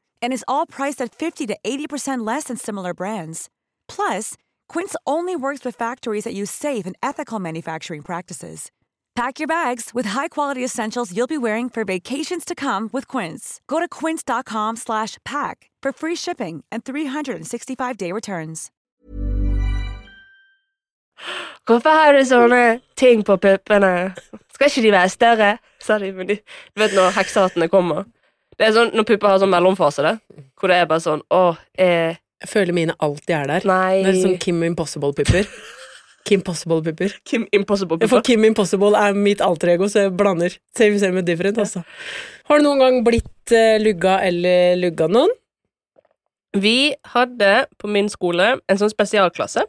And 0.21 0.33
is 0.33 0.45
all 0.47 0.65
priced 0.65 1.01
at 1.01 1.13
50 1.13 1.45
to 1.47 1.57
80% 1.63 2.25
less 2.25 2.45
than 2.45 2.57
similar 2.57 2.93
brands. 2.93 3.49
Plus, 3.87 4.35
Quince 4.67 4.95
only 5.05 5.35
works 5.35 5.63
with 5.63 5.75
factories 5.75 6.23
that 6.23 6.33
use 6.33 6.49
safe 6.49 6.87
and 6.87 6.95
ethical 7.03 7.39
manufacturing 7.39 8.01
practices. 8.01 8.71
Pack 9.13 9.39
your 9.39 9.47
bags 9.47 9.91
with 9.93 10.05
high-quality 10.05 10.63
essentials 10.63 11.15
you'll 11.15 11.27
be 11.27 11.37
wearing 11.37 11.69
for 11.69 11.83
vacations 11.83 12.45
to 12.45 12.55
come 12.55 12.89
with 12.93 13.07
Quince. 13.07 13.59
Go 13.67 13.79
to 13.79 13.87
quince.com 13.87 14.77
slash 14.77 15.17
pack 15.25 15.69
for 15.83 15.91
free 15.91 16.15
shipping 16.15 16.63
and 16.71 16.85
365-day 16.85 18.11
returns. 18.11 18.71
Hvorfor 21.67 21.89
har 21.89 22.13
du 22.13 22.23
sånne 22.25 22.79
ting 22.97 23.21
på 23.23 23.35
puppene? 23.37 24.15
Skal 24.55 24.71
ikke 24.71 24.81
de 24.81 24.91
være 24.95 25.09
større? 25.09 25.51
sa 25.79 25.99
men 25.99 26.27
du 26.27 26.35
vet 26.79 26.95
når 26.95 27.11
heksehattene 27.19 27.67
kommer. 27.69 28.07
Det 28.61 28.67
er 28.69 28.73
sånn, 28.77 28.91
Når 28.93 29.07
pupper 29.09 29.31
har 29.33 29.39
sånn 29.41 29.49
mellomfase, 29.49 30.03
det, 30.05 30.43
hvor 30.59 30.69
det 30.69 30.75
er 30.77 30.85
bare 30.89 31.01
sånn 31.01 31.21
Å, 31.33 31.57
eh, 31.81 32.13
Jeg 32.43 32.49
føler 32.51 32.75
mine 32.77 32.93
alltid 33.01 33.33
er 33.39 33.47
der. 33.55 33.65
nei 33.65 34.03
Det 34.05 34.11
er 34.13 34.19
sånn 34.21 34.35
Kim 34.41 34.61
Impossible-pupper. 34.67 35.47
Kim 36.29 36.41
Possible-pupper. 36.45 37.15
Kim 37.25 37.47
Impossible-pupper. 37.51 38.07
For. 38.11 38.21
Kim 38.21 38.45
Impossible 38.45 38.93
er 38.97 39.15
mitt 39.17 39.41
alter 39.41 39.71
ego, 39.73 39.87
så 39.89 40.03
jeg 40.05 40.11
blander. 40.17 40.53
Same, 40.77 40.99
same, 41.01 41.23
different, 41.25 41.57
altså. 41.57 41.81
Har 42.45 42.59
du 42.61 42.65
noen 42.67 42.77
gang 42.83 42.99
blitt 43.03 43.53
uh, 43.57 43.79
lugga 43.81 44.19
eller 44.27 44.75
lugga 44.77 45.07
noen? 45.09 45.33
Vi 46.53 46.93
hadde 47.15 47.65
på 47.81 47.89
min 47.89 48.09
skole 48.11 48.51
en 48.69 48.77
sånn 48.77 48.91
spesialklasse. 48.93 49.63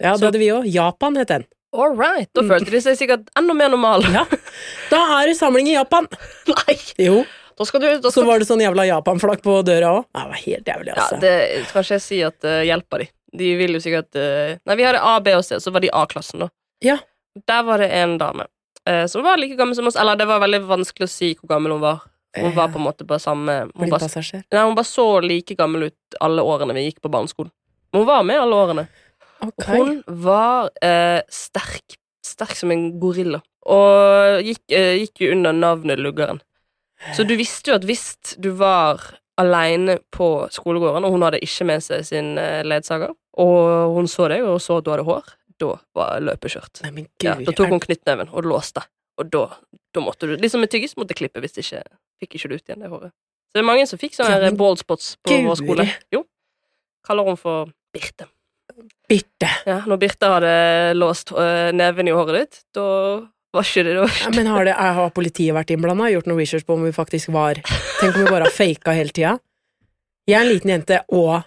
Ja, 0.00 0.14
Så- 0.16 0.30
hadde 0.30 0.38
vi 0.40 0.48
òg. 0.54 0.64
Japan 0.72 1.16
het 1.20 1.28
den. 1.28 1.44
All 1.72 1.92
right, 1.94 2.28
Da 2.34 2.42
følte 2.42 2.70
de 2.72 2.80
seg 2.82 2.96
sikkert 2.98 3.28
enda 3.38 3.54
mer 3.54 3.68
normale. 3.68 4.08
Ja. 4.10 4.24
Da 4.90 5.20
er 5.20 5.26
det 5.30 5.36
samling 5.38 5.68
i 5.68 5.76
Japan! 5.76 6.08
Nei! 6.50 6.74
Jo. 6.98 7.20
Da 7.58 7.66
skal 7.68 7.82
du 7.82 7.88
da 8.02 8.12
Så 8.12 8.24
var 8.26 8.40
det 8.40 8.48
sånn 8.48 8.62
jævla 8.62 8.86
Japan-flagg 8.88 9.42
på 9.44 9.56
døra 9.66 9.96
òg. 9.98 10.06
Det 10.14 10.26
var 10.32 10.42
helt 10.44 10.70
jævlig, 10.72 10.94
altså. 10.94 11.18
Ja, 11.18 11.22
det 11.24 11.64
kan 11.72 11.84
ikke 11.84 11.98
jeg 11.98 12.06
si 12.06 12.20
at 12.26 12.38
det 12.46 12.54
hjelper 12.68 13.04
de. 13.04 13.10
De 13.40 13.50
vil 13.60 13.76
jo 13.76 13.82
sikkert 13.82 14.16
uh... 14.18 14.56
Nei, 14.66 14.78
vi 14.78 14.86
hadde 14.86 15.02
A, 15.06 15.18
B 15.22 15.34
og 15.38 15.44
C, 15.46 15.60
så 15.62 15.72
var 15.74 15.84
de 15.84 15.92
A-klassen, 15.94 16.42
da. 16.46 16.50
Ja. 16.82 16.96
Der 17.46 17.66
var 17.66 17.82
det 17.82 17.90
en 17.94 18.16
dame 18.18 18.48
uh, 18.88 19.06
som 19.06 19.22
var 19.22 19.38
like 19.38 19.54
gammel 19.54 19.76
som 19.76 19.86
oss. 19.86 19.96
Eller 19.96 20.16
det 20.16 20.26
var 20.30 20.42
veldig 20.42 20.64
vanskelig 20.68 21.06
å 21.08 21.12
si 21.12 21.34
hvor 21.38 21.52
gammel 21.54 21.76
hun 21.76 21.84
var. 21.84 22.02
Hun 22.36 22.52
var 22.54 22.68
på 22.70 22.78
en 22.78 22.86
måte 22.86 23.04
på 23.06 23.16
samme 23.18 23.54
hun 23.74 23.90
bare, 23.90 24.06
nei, 24.30 24.60
hun 24.62 24.76
bare 24.78 24.86
så 24.86 25.06
like 25.18 25.56
gammel 25.58 25.88
ut 25.88 26.18
alle 26.22 26.44
årene 26.46 26.76
vi 26.76 26.84
gikk 26.84 27.00
på 27.02 27.10
barneskolen. 27.10 27.50
Men 27.90 28.04
hun 28.04 28.06
var 28.06 28.22
med 28.22 28.38
alle 28.38 28.60
årene. 28.64 28.84
Okay. 29.42 29.80
Hun 29.80 29.96
var 30.06 30.68
eh, 30.84 31.18
sterk. 31.26 31.96
Sterk 32.22 32.54
som 32.54 32.70
en 32.70 32.84
gorilla. 33.02 33.40
Og 33.66 34.46
gikk, 34.46 34.62
gikk 34.70 35.24
jo 35.24 35.32
under 35.34 35.56
navnet 35.56 35.98
Luggeren. 35.98 36.38
Så 37.16 37.24
du 37.26 37.34
visste 37.38 37.72
jo 37.72 37.78
at 37.78 37.84
hvis 37.88 38.04
du 38.38 38.50
var 38.58 39.00
aleine 39.40 39.98
på 40.12 40.26
skolegården, 40.52 41.06
og 41.06 41.14
hun 41.14 41.22
hadde 41.24 41.40
ikke 41.44 41.64
med 41.70 41.80
seg 41.84 42.04
sin 42.04 42.34
eh, 42.38 42.60
ledsager, 42.66 43.14
og 43.40 43.94
hun 43.96 44.08
så 44.10 44.26
deg 44.28 44.44
og 44.44 44.58
så 44.60 44.78
at 44.80 44.84
du 44.84 44.90
hadde 44.92 45.06
hår, 45.08 45.30
da 45.60 45.74
var 45.96 46.20
løpet 46.24 46.54
kjørt. 46.56 46.82
Nei, 46.84 47.06
Ja, 47.24 47.34
da 47.40 47.54
tok 47.56 47.72
hun 47.72 47.80
knyttneven 47.80 48.28
og 48.32 48.44
låste, 48.48 48.84
og 49.20 49.30
da, 49.32 49.46
da 49.96 50.02
måtte 50.04 50.28
du 50.28 50.36
Liksom 50.40 50.60
med 50.64 50.70
tyggis 50.72 50.96
måtte 51.00 51.16
klippe 51.16 51.40
hvis 51.40 51.56
ikke 51.60 51.82
fikk 52.20 52.36
ikke 52.36 52.48
du 52.52 52.54
ut 52.58 52.68
igjen 52.68 52.84
det 52.84 52.92
håret. 52.92 53.12
Så 53.50 53.58
det 53.58 53.62
er 53.64 53.66
mange 53.66 53.86
som 53.88 53.98
fikk 53.98 54.14
sånne 54.14 54.36
Ja, 54.44 54.52
bald 54.56 54.78
spots 54.78 55.14
på 55.24 55.32
guri. 55.32 55.46
vår 55.48 55.56
skole. 55.58 55.86
Jo. 56.14 56.20
Kaller 57.08 57.26
hun 57.26 57.40
for 57.40 57.72
Birte. 57.96 58.28
Birte. 59.10 59.48
Ja, 59.66 59.80
når 59.88 59.98
Birte 60.04 60.28
hadde 60.30 60.52
låst 60.94 61.32
øh, 61.34 61.72
neven 61.74 62.08
i 62.08 62.14
håret 62.14 62.36
ditt, 62.38 62.60
da 62.76 62.84
var 63.52 63.66
ikke 63.66 63.82
det, 63.84 63.92
det 63.96 64.00
var 64.04 64.16
Ja, 64.22 64.30
men 64.36 64.46
har, 64.46 64.64
det, 64.68 64.74
har 64.78 65.10
politiet 65.16 65.54
vært 65.56 65.70
innblanda? 65.74 66.10
Gjort 66.12 66.28
noe 66.30 66.38
research 66.38 66.66
på 66.68 66.76
om 66.78 66.84
vi 66.86 66.92
faktisk 66.94 67.32
var 67.34 67.58
Tenk 68.00 68.14
om 68.14 68.24
vi 68.24 68.30
bare 68.30 68.46
har 68.46 68.54
faka 68.54 68.94
hele 68.96 69.10
tida? 69.14 69.36
Jeg 70.30 70.36
er 70.38 70.44
en 70.46 70.52
liten 70.52 70.70
jente 70.70 71.00
og 71.10 71.40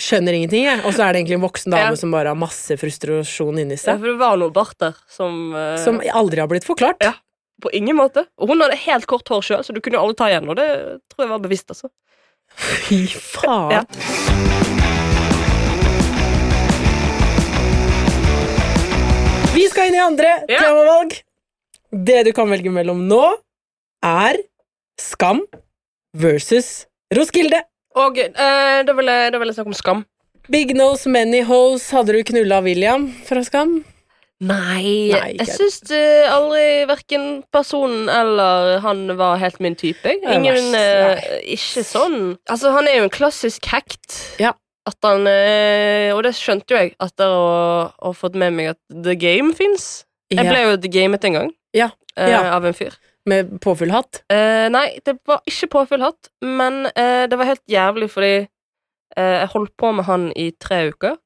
skjønner 0.00 0.34
ingenting, 0.34 0.64
jeg. 0.66 0.80
Og 0.88 0.94
så 0.96 1.04
er 1.04 1.12
det 1.14 1.20
egentlig 1.20 1.36
en 1.36 1.44
voksen 1.44 1.70
dame 1.74 1.92
Ja. 1.92 1.98
som 2.00 2.10
bare 2.14 2.32
har 2.32 2.38
masse 2.38 2.74
frustrasjon 2.80 3.60
inni 3.62 3.76
Ja, 3.76 3.82
seg. 3.82 4.00
for 4.00 4.08
det 4.10 4.16
var 4.18 4.40
noe 4.40 4.50
barter 4.50 4.96
som, 5.12 5.52
uh... 5.54 5.76
Som 5.84 6.00
aldri 6.00 6.40
har 6.42 6.48
blitt 6.50 6.64
forklart. 6.66 6.98
Ja. 7.04 7.12
På 7.62 7.70
ingen 7.70 7.94
måte. 8.00 8.24
Og 8.40 8.48
hun 8.50 8.64
hadde 8.64 8.80
helt 8.88 9.06
kort 9.06 9.28
hår 9.30 9.44
sjøl, 9.46 9.62
så 9.62 9.76
du 9.76 9.78
kunne 9.84 10.00
jo 10.00 10.02
alle 10.08 10.16
ta 10.18 10.26
igjen, 10.32 10.48
og 10.50 10.56
det 10.58 10.66
tror 11.12 11.26
jeg 11.28 11.32
var 11.36 11.44
bevisst, 11.44 11.70
altså. 11.70 11.92
Fy 12.88 13.04
faen. 13.06 13.70
Ja. 13.76 13.84
Vi 19.54 19.68
skal 19.70 19.86
inn 19.90 19.94
i 19.94 20.02
andre 20.02 20.32
Ja. 20.48 20.58
temavalg. 20.60 21.14
Det 21.94 22.24
du 22.26 22.32
kan 22.34 22.50
velge 22.50 22.72
mellom 22.74 23.04
nå, 23.06 23.22
er 24.04 24.40
Skam 25.00 25.44
versus 26.18 26.86
Roskilde. 27.14 27.62
Og 27.94 28.18
Eh, 28.18 28.82
da 28.82 28.92
vil 28.92 29.06
jeg, 29.06 29.32
da 29.32 29.38
vil 29.38 29.50
jeg 29.50 29.54
snakke 29.58 29.70
om 29.70 29.78
skam. 29.78 30.04
Big 30.50 30.74
Nose 30.76 31.08
Many 31.08 31.42
Hoes. 31.46 31.86
Hadde 31.94 32.12
du 32.16 32.24
knulla 32.26 32.60
William 32.64 33.06
fra 33.24 33.42
Skam? 33.46 33.84
Nei, 34.44 35.12
Nei, 35.14 35.36
jeg 35.38 35.46
syns 35.46 35.78
aldri 36.28 36.84
verken 36.90 37.44
personen 37.54 38.10
eller 38.10 38.80
han 38.82 39.06
var 39.16 39.38
helt 39.40 39.60
min 39.62 39.76
type. 39.78 40.10
Ingen 40.10 40.74
eh, 40.74 41.22
Ikke 41.54 41.84
sånn 41.86 42.34
Altså, 42.50 42.74
han 42.74 42.90
er 42.90 42.98
jo 42.98 43.06
en 43.06 43.14
klassisk 43.14 43.70
hekt. 43.70 44.18
Ja. 44.42 44.52
At 44.90 44.98
han 45.06 45.24
eh, 45.30 46.10
Og 46.12 46.24
det 46.26 46.34
skjønte 46.36 46.74
jo 46.74 46.82
jeg 46.82 46.96
etter 47.00 47.30
å 47.30 47.46
ha 47.94 48.12
fått 48.12 48.34
med 48.36 48.58
meg 48.58 48.74
at 48.74 48.80
The 48.90 49.14
Game 49.16 49.54
fins. 49.56 50.02
Jeg 50.34 50.50
ble 50.50 50.64
jo 50.66 50.76
The 50.82 50.90
Gamet 50.90 51.24
en 51.30 51.38
gang. 51.38 51.54
Ja, 51.74 51.90
eh, 52.16 52.30
ja. 52.30 52.44
Av 52.54 52.66
en 52.66 52.76
fyr. 52.76 52.94
Med 53.26 53.54
påfyllhatt? 53.64 54.22
Eh, 54.32 54.66
nei, 54.72 54.98
det 55.04 55.16
var 55.26 55.40
ikke 55.48 55.70
påfyll 55.72 56.02
hatt, 56.04 56.28
men 56.44 56.84
eh, 56.92 57.24
det 57.30 57.38
var 57.40 57.48
helt 57.48 57.64
jævlig 57.70 58.10
fordi 58.12 58.34
eh, 59.16 59.36
jeg 59.40 59.52
holdt 59.54 59.72
på 59.80 59.92
med 59.96 60.04
han 60.04 60.26
i 60.36 60.50
tre 60.60 60.82
uker. 60.92 61.16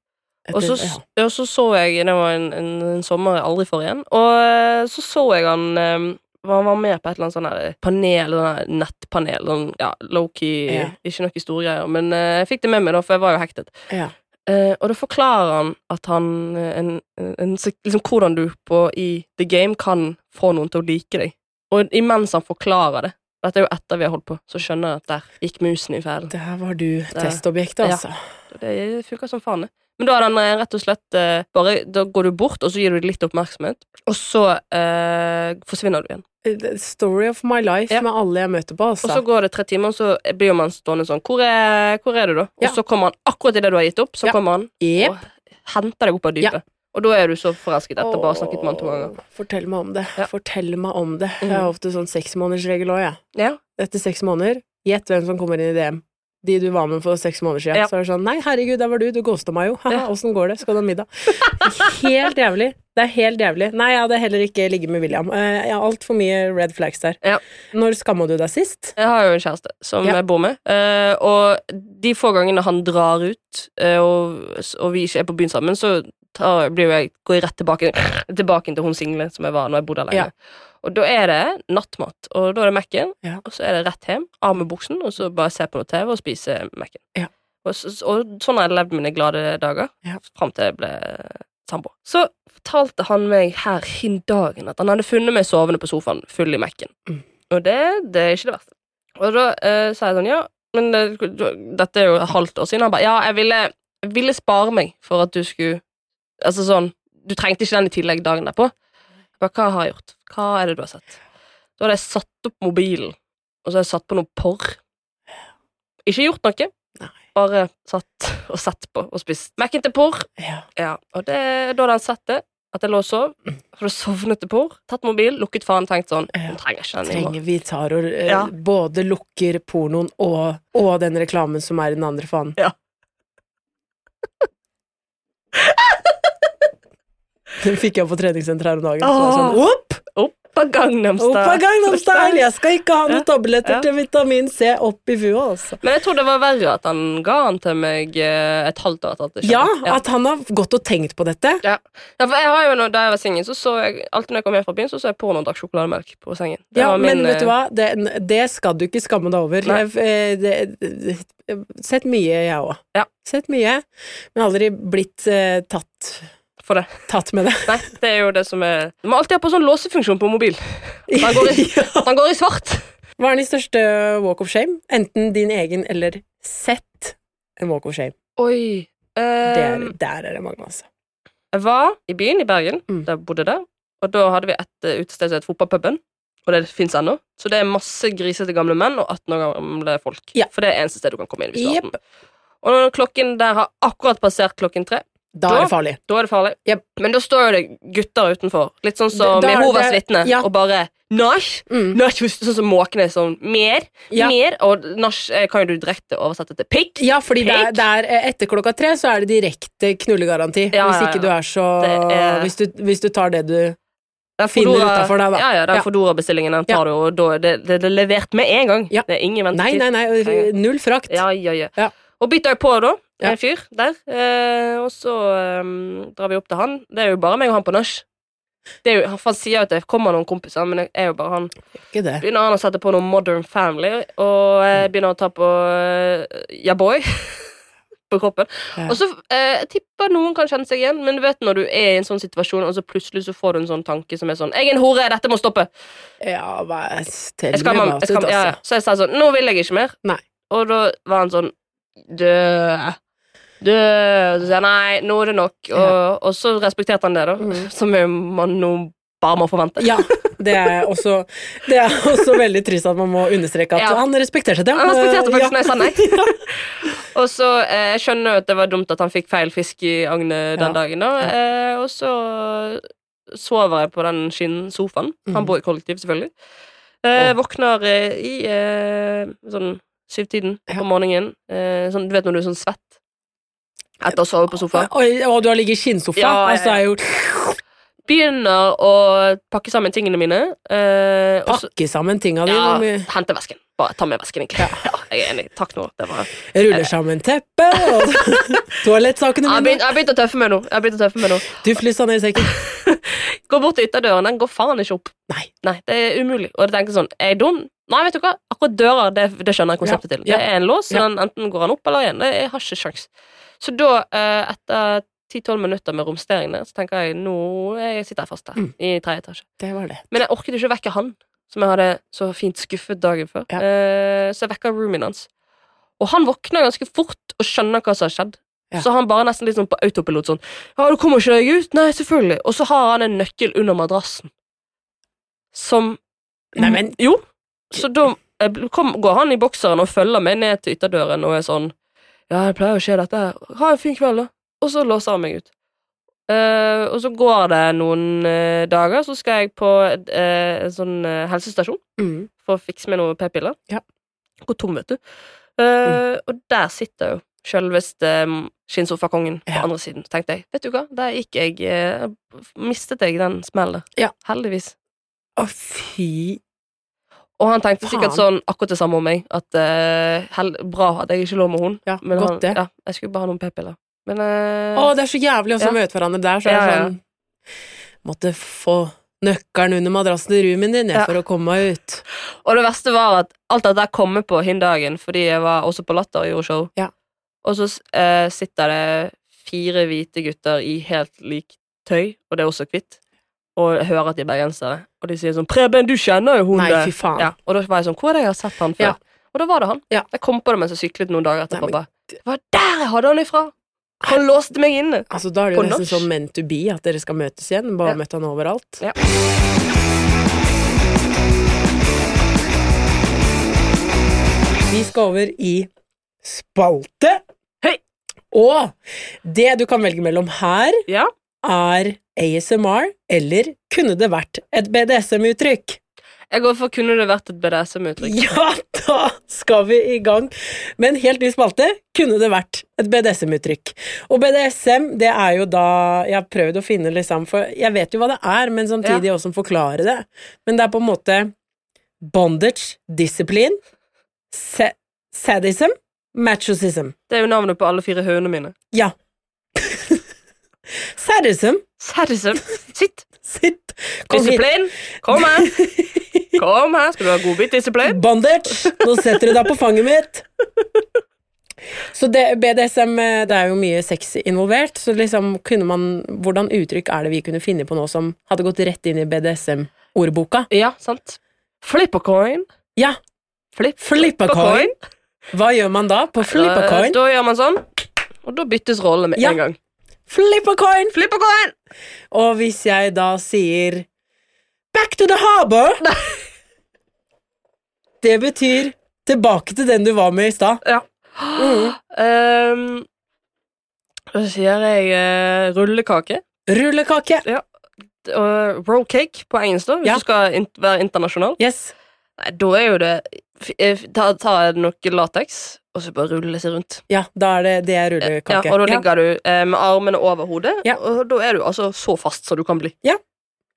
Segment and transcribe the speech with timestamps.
[0.55, 1.27] Og så, ja.
[1.27, 3.99] og så så jeg Det var en, en, en sommer jeg aldri får igjen.
[4.17, 6.07] Og eh, så så jeg han eh,
[6.49, 9.45] Han var med på et eller annet sånn panel, sånn nettpanel.
[9.51, 10.87] Sånn, ja, low-key, Ja.
[11.05, 11.91] ikke noe store greier.
[11.93, 13.69] Men jeg fikk det med meg, da, for jeg var jo hektet.
[13.93, 14.09] Ja.
[14.49, 19.25] Eh, og da forklarer han at han eh, en, en, liksom, Hvordan du på, i
[19.37, 21.35] the game kan få noen til å like deg.
[21.75, 24.97] Og imens han forklarer det Dette er jo etter vi har holdt på, så skjønner
[24.97, 26.31] jeg at der gikk musen i fælen.
[26.33, 28.11] Der var du testobjektet, altså.
[28.11, 28.59] Ja.
[28.59, 29.71] Det funka som faen, det.
[29.99, 32.71] Men da er den eh, rett og slett eh, bare Da går du bort, og
[32.71, 36.25] så gir du litt oppmerksomhet, og så eh, forsvinner du igjen.
[36.79, 38.01] Story of my life Ja.
[38.01, 39.11] med alle jeg møter på, Og altså.
[39.11, 42.27] så går det tre timer, og så blir man stående sånn Hvor er, hvor er
[42.31, 42.47] du, da?
[42.63, 42.71] Ja.
[42.71, 44.33] Og så kommer han akkurat idet du har gitt opp, så Ja.
[44.33, 45.11] kommer han yep.
[45.11, 45.19] og
[45.75, 46.63] henter deg opp av dypet.
[46.97, 49.19] Og da er du så forelsket etter bare snakket med han to ganger.
[49.37, 50.07] Fortell meg om det.
[50.31, 51.29] Fortell meg om det.
[51.43, 51.51] Mhm.
[51.51, 53.17] Jeg har ofte sånn seksmånedersregel òg, jeg.
[53.37, 53.51] Ja.
[53.79, 56.03] Etter seks måneder, gjett hvem som kommer inn i DM.
[56.47, 57.77] De du var med for seks måneder siden.
[57.83, 57.87] Ja.
[57.91, 59.09] Så er det sånn Nei, herregud, der var du.
[59.13, 59.79] Du ghosta meg jo.
[59.83, 60.59] Haha, åssen går det?
[60.61, 61.07] Skal du ha middag?
[62.03, 62.73] Helt jævlig.
[62.99, 63.69] Det er helt jævlig.
[63.79, 65.29] Nei, jeg hadde heller ikke ligget med William.
[65.35, 67.19] Eh, Jeg har altfor mye red flags der.
[67.27, 67.39] Ja.
[67.75, 68.93] Når skamma du deg sist?
[68.99, 70.15] Jeg har jo en kjæreste som Ja.
[70.19, 71.59] jeg bor med, eh, og
[72.03, 74.39] de få gangene han drar ut, eh, og,
[74.81, 76.03] og vi ikke er på byen sammen, så
[76.35, 77.93] tar, blir jo jeg, går jeg rett tilbake,
[78.35, 80.15] tilbake til hun single som jeg var når jeg bodde alene.
[80.17, 80.31] Ja.
[80.87, 81.43] Og da er det
[81.75, 83.39] nattmat, og da er det Mac-en, Ja.
[83.45, 85.89] og så er det rett hjem, av med buksen, og så bare se på noe
[85.91, 87.03] TV og spise Mac-en.
[87.19, 87.27] Ja.
[87.67, 87.75] Og,
[88.07, 90.19] og sånn har jeg levd mine glade dager, Ja.
[90.39, 90.93] fram til jeg ble
[91.69, 91.95] samboer.
[92.07, 96.23] Så fortalte han meg her hin dagen at han hadde funnet meg sovende på sofaen,
[96.31, 96.93] full i Mac-en.
[97.11, 97.23] Mm.
[97.51, 97.79] Og det,
[98.13, 98.75] det er ikke det verste.
[99.19, 100.41] Og da eh, sa jeg sånn, ja,
[100.77, 101.03] men det,
[101.81, 102.85] dette er jo et halvt år siden.
[102.87, 103.61] Han ba, ja, jeg ville,
[104.05, 105.81] jeg ville spare meg for at du skulle
[106.45, 106.93] Altså sånn,
[107.27, 108.69] du trengte ikke den i tillegg dagen derpå.
[108.71, 110.13] Jeg ba, hva har jeg gjort?
[110.35, 111.19] Hva er det du har sett?
[111.79, 114.67] Da hadde jeg satt opp mobilen, og så hadde jeg satt på noe porr.
[116.09, 116.69] Ikke gjort noe.
[116.99, 117.11] Nei.
[117.39, 120.17] Bare satt og sett på og spist Mac-en til porr.
[120.43, 120.63] Ja.
[120.79, 121.37] Ja, og det,
[121.79, 122.41] da hadde han sett det,
[122.75, 123.31] at jeg lå og sov.
[123.47, 126.27] Så hadde sovnet til porr, tatt mobil, lukket faen, tenkt sånn.
[126.35, 127.13] Hun trenger ikke den.
[127.15, 128.43] Trenger vi tar og eh, Ja.
[128.51, 132.55] både lukker pornoen og, og den reklamen som er i den andre fanen.
[132.59, 132.73] Ja.
[137.65, 139.03] Den fikk jeg på treningssenteret her om dagen.
[139.03, 139.97] Så var jeg sånn, opp!
[140.59, 141.31] Opp av Gangnam Style.
[141.45, 142.39] Oppa Gangnam Style!
[142.41, 143.81] Jeg skal ikke ha noen tabletter Ja.
[143.85, 145.79] til vitamin C opp i huet, altså.
[145.83, 149.05] Men jeg tror det var verre at han ga han til meg eh, et halvt
[149.07, 149.95] år etter at det Ja, skjedde.
[149.97, 151.55] at han har gått og tenkt på dette.
[151.65, 151.77] Ja,
[152.21, 154.55] for jeg har jo, Da jeg var singel, så så jeg alltid når jeg kom
[154.59, 156.59] hjem fra byen, så så jeg porno og drakk sjokolademelk på sengen.
[156.75, 157.61] Det Ja, min, men vet du eh, hva?
[157.71, 157.89] Det,
[158.27, 159.63] det skal du ikke skamme deg over.
[159.63, 161.19] Jeg, eh, det, det,
[161.85, 162.77] sett mye, jeg òg.
[162.97, 163.05] Ja.
[163.29, 163.79] Sett mye,
[164.35, 166.23] men aldri blitt eh, tatt,
[166.69, 166.85] For det.
[167.09, 167.55] tatt med det.
[167.71, 170.29] Nei, det er jo det som er Du må alltid ha på sånn låsefunksjon på
[170.29, 170.59] mobil.
[171.09, 171.65] At han går i,
[172.05, 172.75] han går i svart.
[173.19, 173.81] Hva er din største
[174.23, 174.77] walk of shame?
[174.93, 177.15] Enten din egen eller sett
[177.59, 178.13] en walk of shame.
[178.39, 178.85] Oi.
[179.19, 180.85] Um, er, ehm, der er det mange, altså.
[181.57, 183.01] jeg var i byen i Bergen, Mm.
[183.09, 183.65] da jeg bodde der,
[184.05, 185.97] og da hadde vi et eh, utested som het Fotballpuben.
[186.47, 187.17] Og det fins ennå.
[187.37, 190.31] Så det er masse grisete gamle menn og 18 år gamle folk.
[190.39, 190.47] Ja.
[190.55, 191.99] For det er eneste sted du kan komme inn hvis du er 18.
[192.71, 195.03] Og klokken der har akkurat passert klokken tre,
[195.35, 195.97] Da Da- er det farlig.
[196.09, 196.55] da er det farlig.
[196.69, 196.83] Yep.
[197.01, 200.41] Men da står jo det gutter utenfor, litt sånn som Da Jehovas vitne, ja.
[200.43, 201.63] og bare Nach!
[201.73, 201.95] Mm.
[201.97, 204.27] Nach sånn som måkene er sånn mer, Ja.
[204.29, 207.01] mer, og nach eh, kan jo du direkte oversette til pikk.
[207.01, 207.75] Ja, fordi det er, Pikk.
[207.77, 210.71] det er eh, etter klokka tre så er det direkte knullegaranti.
[210.75, 213.75] Ja, hvis ikke du er så er- hvis, du, hvis du tar det du
[214.39, 215.39] Den Finner utafor deg, da.
[215.39, 215.83] Ja, ja, den Ja.
[215.83, 218.89] Foodora-bestillingen den tar du, og da det, det, det er levert med en gang.
[218.93, 219.03] Ja.
[219.03, 219.79] Det er ingen ventetid.
[219.79, 220.23] nei, nei.
[220.23, 220.53] Nei.
[220.53, 221.09] Null frakt.
[221.11, 221.69] Ja, ja, ja.
[221.77, 221.89] Ja.
[222.21, 222.95] Og bytter jeg på, da.
[223.19, 223.33] Ja.
[223.33, 223.97] En fyr der.
[224.07, 225.15] Eh, og så
[225.61, 226.77] um, drar vi opp til han.
[226.87, 227.97] Det er jo bare meg og han på nach.
[228.85, 231.51] Han sier jo at det kommer noen kompiser, men det er jo bare han.
[231.75, 232.19] Ikke det.
[232.23, 236.43] Begynner han å sette på noe Modern Family, og eh, begynner å ta på eh,
[236.67, 237.01] Ja Boy
[238.13, 238.49] på kroppen.
[238.77, 238.87] Ja.
[238.89, 241.65] Og så eh, jeg tipper noen kan kjenne seg igjen, men du vet når du
[241.65, 244.31] er i en sånn situasjon, og så plutselig så får du en sånn tanke som
[244.31, 245.69] er sånn 'Jeg er en hore, dette må stoppe'.
[246.25, 247.03] Ja, bare
[247.37, 248.55] Tell Jeg skal, me man, about jeg ja, ja.
[248.55, 248.69] altså.
[248.69, 249.99] Så jeg sa sånn 'Nå vil jeg ikke mer'.
[250.05, 250.21] Nei.
[250.51, 251.53] Og da var han sånn
[252.09, 252.95] 'Dø'.
[253.65, 253.75] Dø.
[253.75, 255.57] Og så sier jeg nei, nå er det nok.
[255.73, 257.35] Og, og så respekterte han det, da.
[257.37, 257.71] Mm.
[257.79, 257.91] Som
[258.37, 258.73] man nå
[259.21, 259.83] bare må forvente.
[259.83, 259.97] Ja,
[260.39, 261.25] det er også
[261.67, 263.97] Det er også veldig trist at man må understreke at Ja.
[263.99, 264.77] han respekterte det.
[264.79, 265.91] Han respekterte faktisk når jeg sa nei.
[267.19, 269.83] Og så eh, Jeg skjønner jo at det var dumt at han fikk feil fisk
[269.83, 270.77] i agnet den Ja.
[270.77, 271.03] dagen.
[271.03, 272.13] da eh, Og så
[273.35, 275.11] sover jeg på den skinnsofaen.
[275.29, 275.47] Han Mhm.
[275.47, 276.31] bor i kollektiv, selvfølgelig.
[277.05, 280.79] Eh, våkner eh, i eh, sånn syvtiden Ja.
[280.79, 281.35] på morgenen.
[281.51, 282.98] Eh, sånn, du vet når du er sånn svett
[284.05, 284.89] etter å sove på sofaen.
[284.99, 286.21] Oi, og du har ligget i skinnsofa?
[286.21, 287.57] Ja, jeg, Altså, jo
[288.09, 288.93] Begynner å
[289.53, 290.37] pakke sammen tingene mine.
[290.73, 292.57] Eh, pakke også, sammen tinga dine.
[292.57, 293.59] ja, hvor hente vesken.
[293.79, 294.65] Bare ta med vesken, egentlig.
[294.89, 294.95] Ja.
[295.13, 295.45] jeg er enig.
[295.57, 295.85] Takk nå.
[296.01, 298.15] Det var Ruller sammen teppet og
[298.87, 299.75] toalettsakene mine.
[299.77, 300.63] jeg har begynt å tøffe meg nå.
[300.65, 301.39] Jeg begynt å tøffe meg nå.
[301.69, 302.49] Tuflisa ned i sekken.
[303.53, 304.25] Gå bort til ytterdøren.
[304.29, 305.13] Den går faen ikke opp.
[305.33, 305.45] Nei.
[305.63, 306.51] det er umulig.
[306.57, 307.63] Og jeg tenker sånn, er jeg dum?
[307.93, 308.35] Nei, vet du hva?
[308.53, 310.25] Akkurat dører, det, det skjønner jeg konseptet til.
[310.29, 310.37] Ja.
[310.37, 311.07] Det er en lås, så Ja.
[311.09, 312.25] den, enten går han opp eller igjen.
[312.25, 313.07] Jeg har ikke sjans.
[313.61, 318.29] Så da, eh, etter 10-12 minutter med romsteringene, så tenker jeg nå jeg sitter jeg
[318.29, 318.75] fast her, Mm.
[318.81, 319.43] i tredje etasje.
[319.59, 319.99] Det var det.
[320.11, 321.17] Men jeg orket ikke å vekke han,
[321.53, 323.45] som jeg hadde så fint skuffet dagen før.
[323.51, 323.59] Ja.
[323.61, 325.29] Eh, så jeg vekka roomien hans.
[326.01, 328.37] Og han våkner ganske fort og skjønner hva som har skjedd.
[328.73, 328.81] Ja.
[328.81, 330.41] Så han bare nesten litt sånn på autopilot sånn
[330.79, 331.75] Ja, du kommer ikke deg ut?
[331.75, 332.39] Nei, selvfølgelig.
[332.45, 334.31] Og så har han en nøkkel under madrassen.
[335.53, 335.99] Som
[336.57, 337.21] Nei, men- Jo.
[337.73, 341.33] Så da eh, kom, går han i bokseren og følger meg ned til ytterdøren og
[341.37, 341.73] er sånn
[342.29, 343.39] Ja, det pleier å skje dette her.
[343.61, 344.27] Ha en fin kveld, da.
[344.65, 345.53] Og så låser han meg ut.
[346.29, 350.99] Uh, og så går det noen uh, dager, så skal jeg på uh, en sånn
[351.31, 352.29] helsestasjon Mm.
[352.45, 353.57] for å fikse meg noen p-piller.
[353.73, 353.81] Ja.
[354.47, 354.99] Går tom, vet du.
[355.59, 356.21] Mm.
[356.31, 360.05] og der sitter jo sjølveste um, skinnsofakongen på andre siden.
[360.07, 362.13] Tenkte jeg, vet du hva, der gikk jeg
[362.55, 363.83] Mistet jeg den smellen.
[363.99, 364.13] Ja.
[364.29, 364.77] Heldigvis.
[365.41, 366.39] Å, fy
[367.39, 369.21] Og han tenkte sikkert sånn akkurat det samme om meg.
[369.31, 371.79] At uh, hell, Bra at jeg ikke lå med henne.
[371.87, 372.55] Ja, Men godt han, det.
[372.59, 373.77] Ja, jeg skulle bare ha noen p-piller.
[374.11, 375.77] Men uh, Å, det er så jævlig også å Ja.
[375.79, 376.43] møte hverandre der.
[376.43, 376.97] Så er det sånn
[378.09, 378.77] Måtte få
[379.27, 381.97] nøkkelen under madrassen i roomien din jeg, for å komme meg ut.
[382.47, 385.83] Og det verste var at alt dette kom på hin dagen, fordi jeg var også
[385.87, 386.69] på Latter og gjorde show.
[386.79, 386.87] Ja.
[387.49, 388.85] Og så uh, sitter det
[389.49, 393.01] fire hvite gutter i helt lik tøy, og det er også hvitt.
[393.59, 394.85] Og hører at de er bergensere.
[395.03, 397.19] Og de sier sånn 'Preben, du kjenner jo hun Nei, fy faen.
[397.21, 398.95] Ja, og da var jeg sånn 'Hvor er det jeg har sett han før?' Ja.
[399.35, 399.81] Og da var det han.
[399.91, 400.03] Ja.
[400.13, 401.71] Jeg kom på det mens jeg syklet noen dager etterpå.
[401.71, 403.51] Nei, men- var der jeg hadde han ifra!
[404.05, 405.05] Han låste meg inne.
[405.11, 407.77] Altså, da er det jo nesten sånn meant to be, at dere skal møtes igjen.
[407.77, 407.95] Bare Ja.
[407.95, 408.81] møtt han overalt.
[408.81, 408.93] Ja.
[414.73, 415.55] Vi skal over i
[416.25, 417.13] spalte.
[417.65, 417.79] Hei!
[418.37, 418.71] Og
[419.25, 421.07] det du kan velge mellom her, Ja.
[421.43, 425.79] er ASMR, eller kunne det vært et BDSM-uttrykk?
[426.29, 428.17] Jeg går for 'kunne det vært et BDSM-uttrykk'.
[428.27, 428.53] Ja,
[428.85, 430.29] da skal vi i gang
[430.77, 431.69] med en helt ny spalte.
[431.97, 433.73] Kunne det vært et BDSM-uttrykk?
[434.11, 437.95] Og BDSM, det er jo da Jeg har prøvd å finne liksom For jeg vet
[437.95, 439.99] jo hva det er, men samtidig også forklare det.
[440.47, 441.19] Men det er på en måte
[441.99, 443.57] bondage, discipline,
[444.35, 444.71] sa
[445.15, 445.73] sadism,
[446.15, 446.93] machosism.
[447.09, 448.53] Det er jo navnet på alle fire hønene mine.
[448.77, 448.93] Ja.
[450.97, 451.61] Sadism.
[451.79, 452.39] Sadism.
[452.75, 453.05] Sitt!
[453.29, 453.75] Sitt.
[454.09, 454.25] Kom.
[454.25, 454.69] Disiplin!
[455.05, 455.49] Kom her!
[456.41, 457.99] Kom her, skal du ha godbit disiplin?
[458.01, 458.71] Bondage!
[458.87, 460.23] Nå setter du deg på fanget mitt.
[461.93, 465.87] Så det, BDSM, eh, det er jo mye sex involvert, så liksom kunne man
[466.23, 469.07] Hvordan uttrykk er det vi kunne finne på nå som hadde gått rett inn i
[469.11, 470.45] BDSM-ordboka?
[470.55, 471.19] Ja, sant.
[471.65, 472.45] Flip a coin.
[472.79, 472.95] Ja,
[473.59, 474.71] Flip, Flip a coin.
[475.35, 477.57] hva gjør man da på flip a Da, da gjør man sånn,
[478.25, 479.33] og da byttes rollene med Ja.
[479.35, 479.57] en gang.
[480.09, 480.91] Flip a coin!
[480.95, 481.53] Flip a coin!
[482.17, 483.83] Og hvis jeg da sier
[484.75, 485.73] Back to the harbor,
[488.05, 488.71] det betyr
[489.09, 490.61] tilbake til den du var med i stad.
[490.69, 490.81] Ja.
[491.19, 491.73] Mm.
[491.99, 492.67] Um,
[494.13, 496.21] da sier jeg uh, rullekake.
[496.49, 497.19] Rullekake.
[498.15, 499.97] Og roll cake på engelsk, da, hvis Ja.
[499.99, 501.35] du skal in være internasjonal.
[501.43, 501.73] Yes.
[502.21, 502.93] Nei, da er jo det
[503.95, 506.81] Ta, ta noe lateks, og så bare rulle seg rundt.
[506.91, 508.51] Ja, da er det, det er Ja, rullekake.
[508.53, 510.75] og da ligger du eh, med armene over hodet, Ja.
[510.77, 512.75] og da er du altså så fast som du kan bli.
[512.83, 512.97] Ja.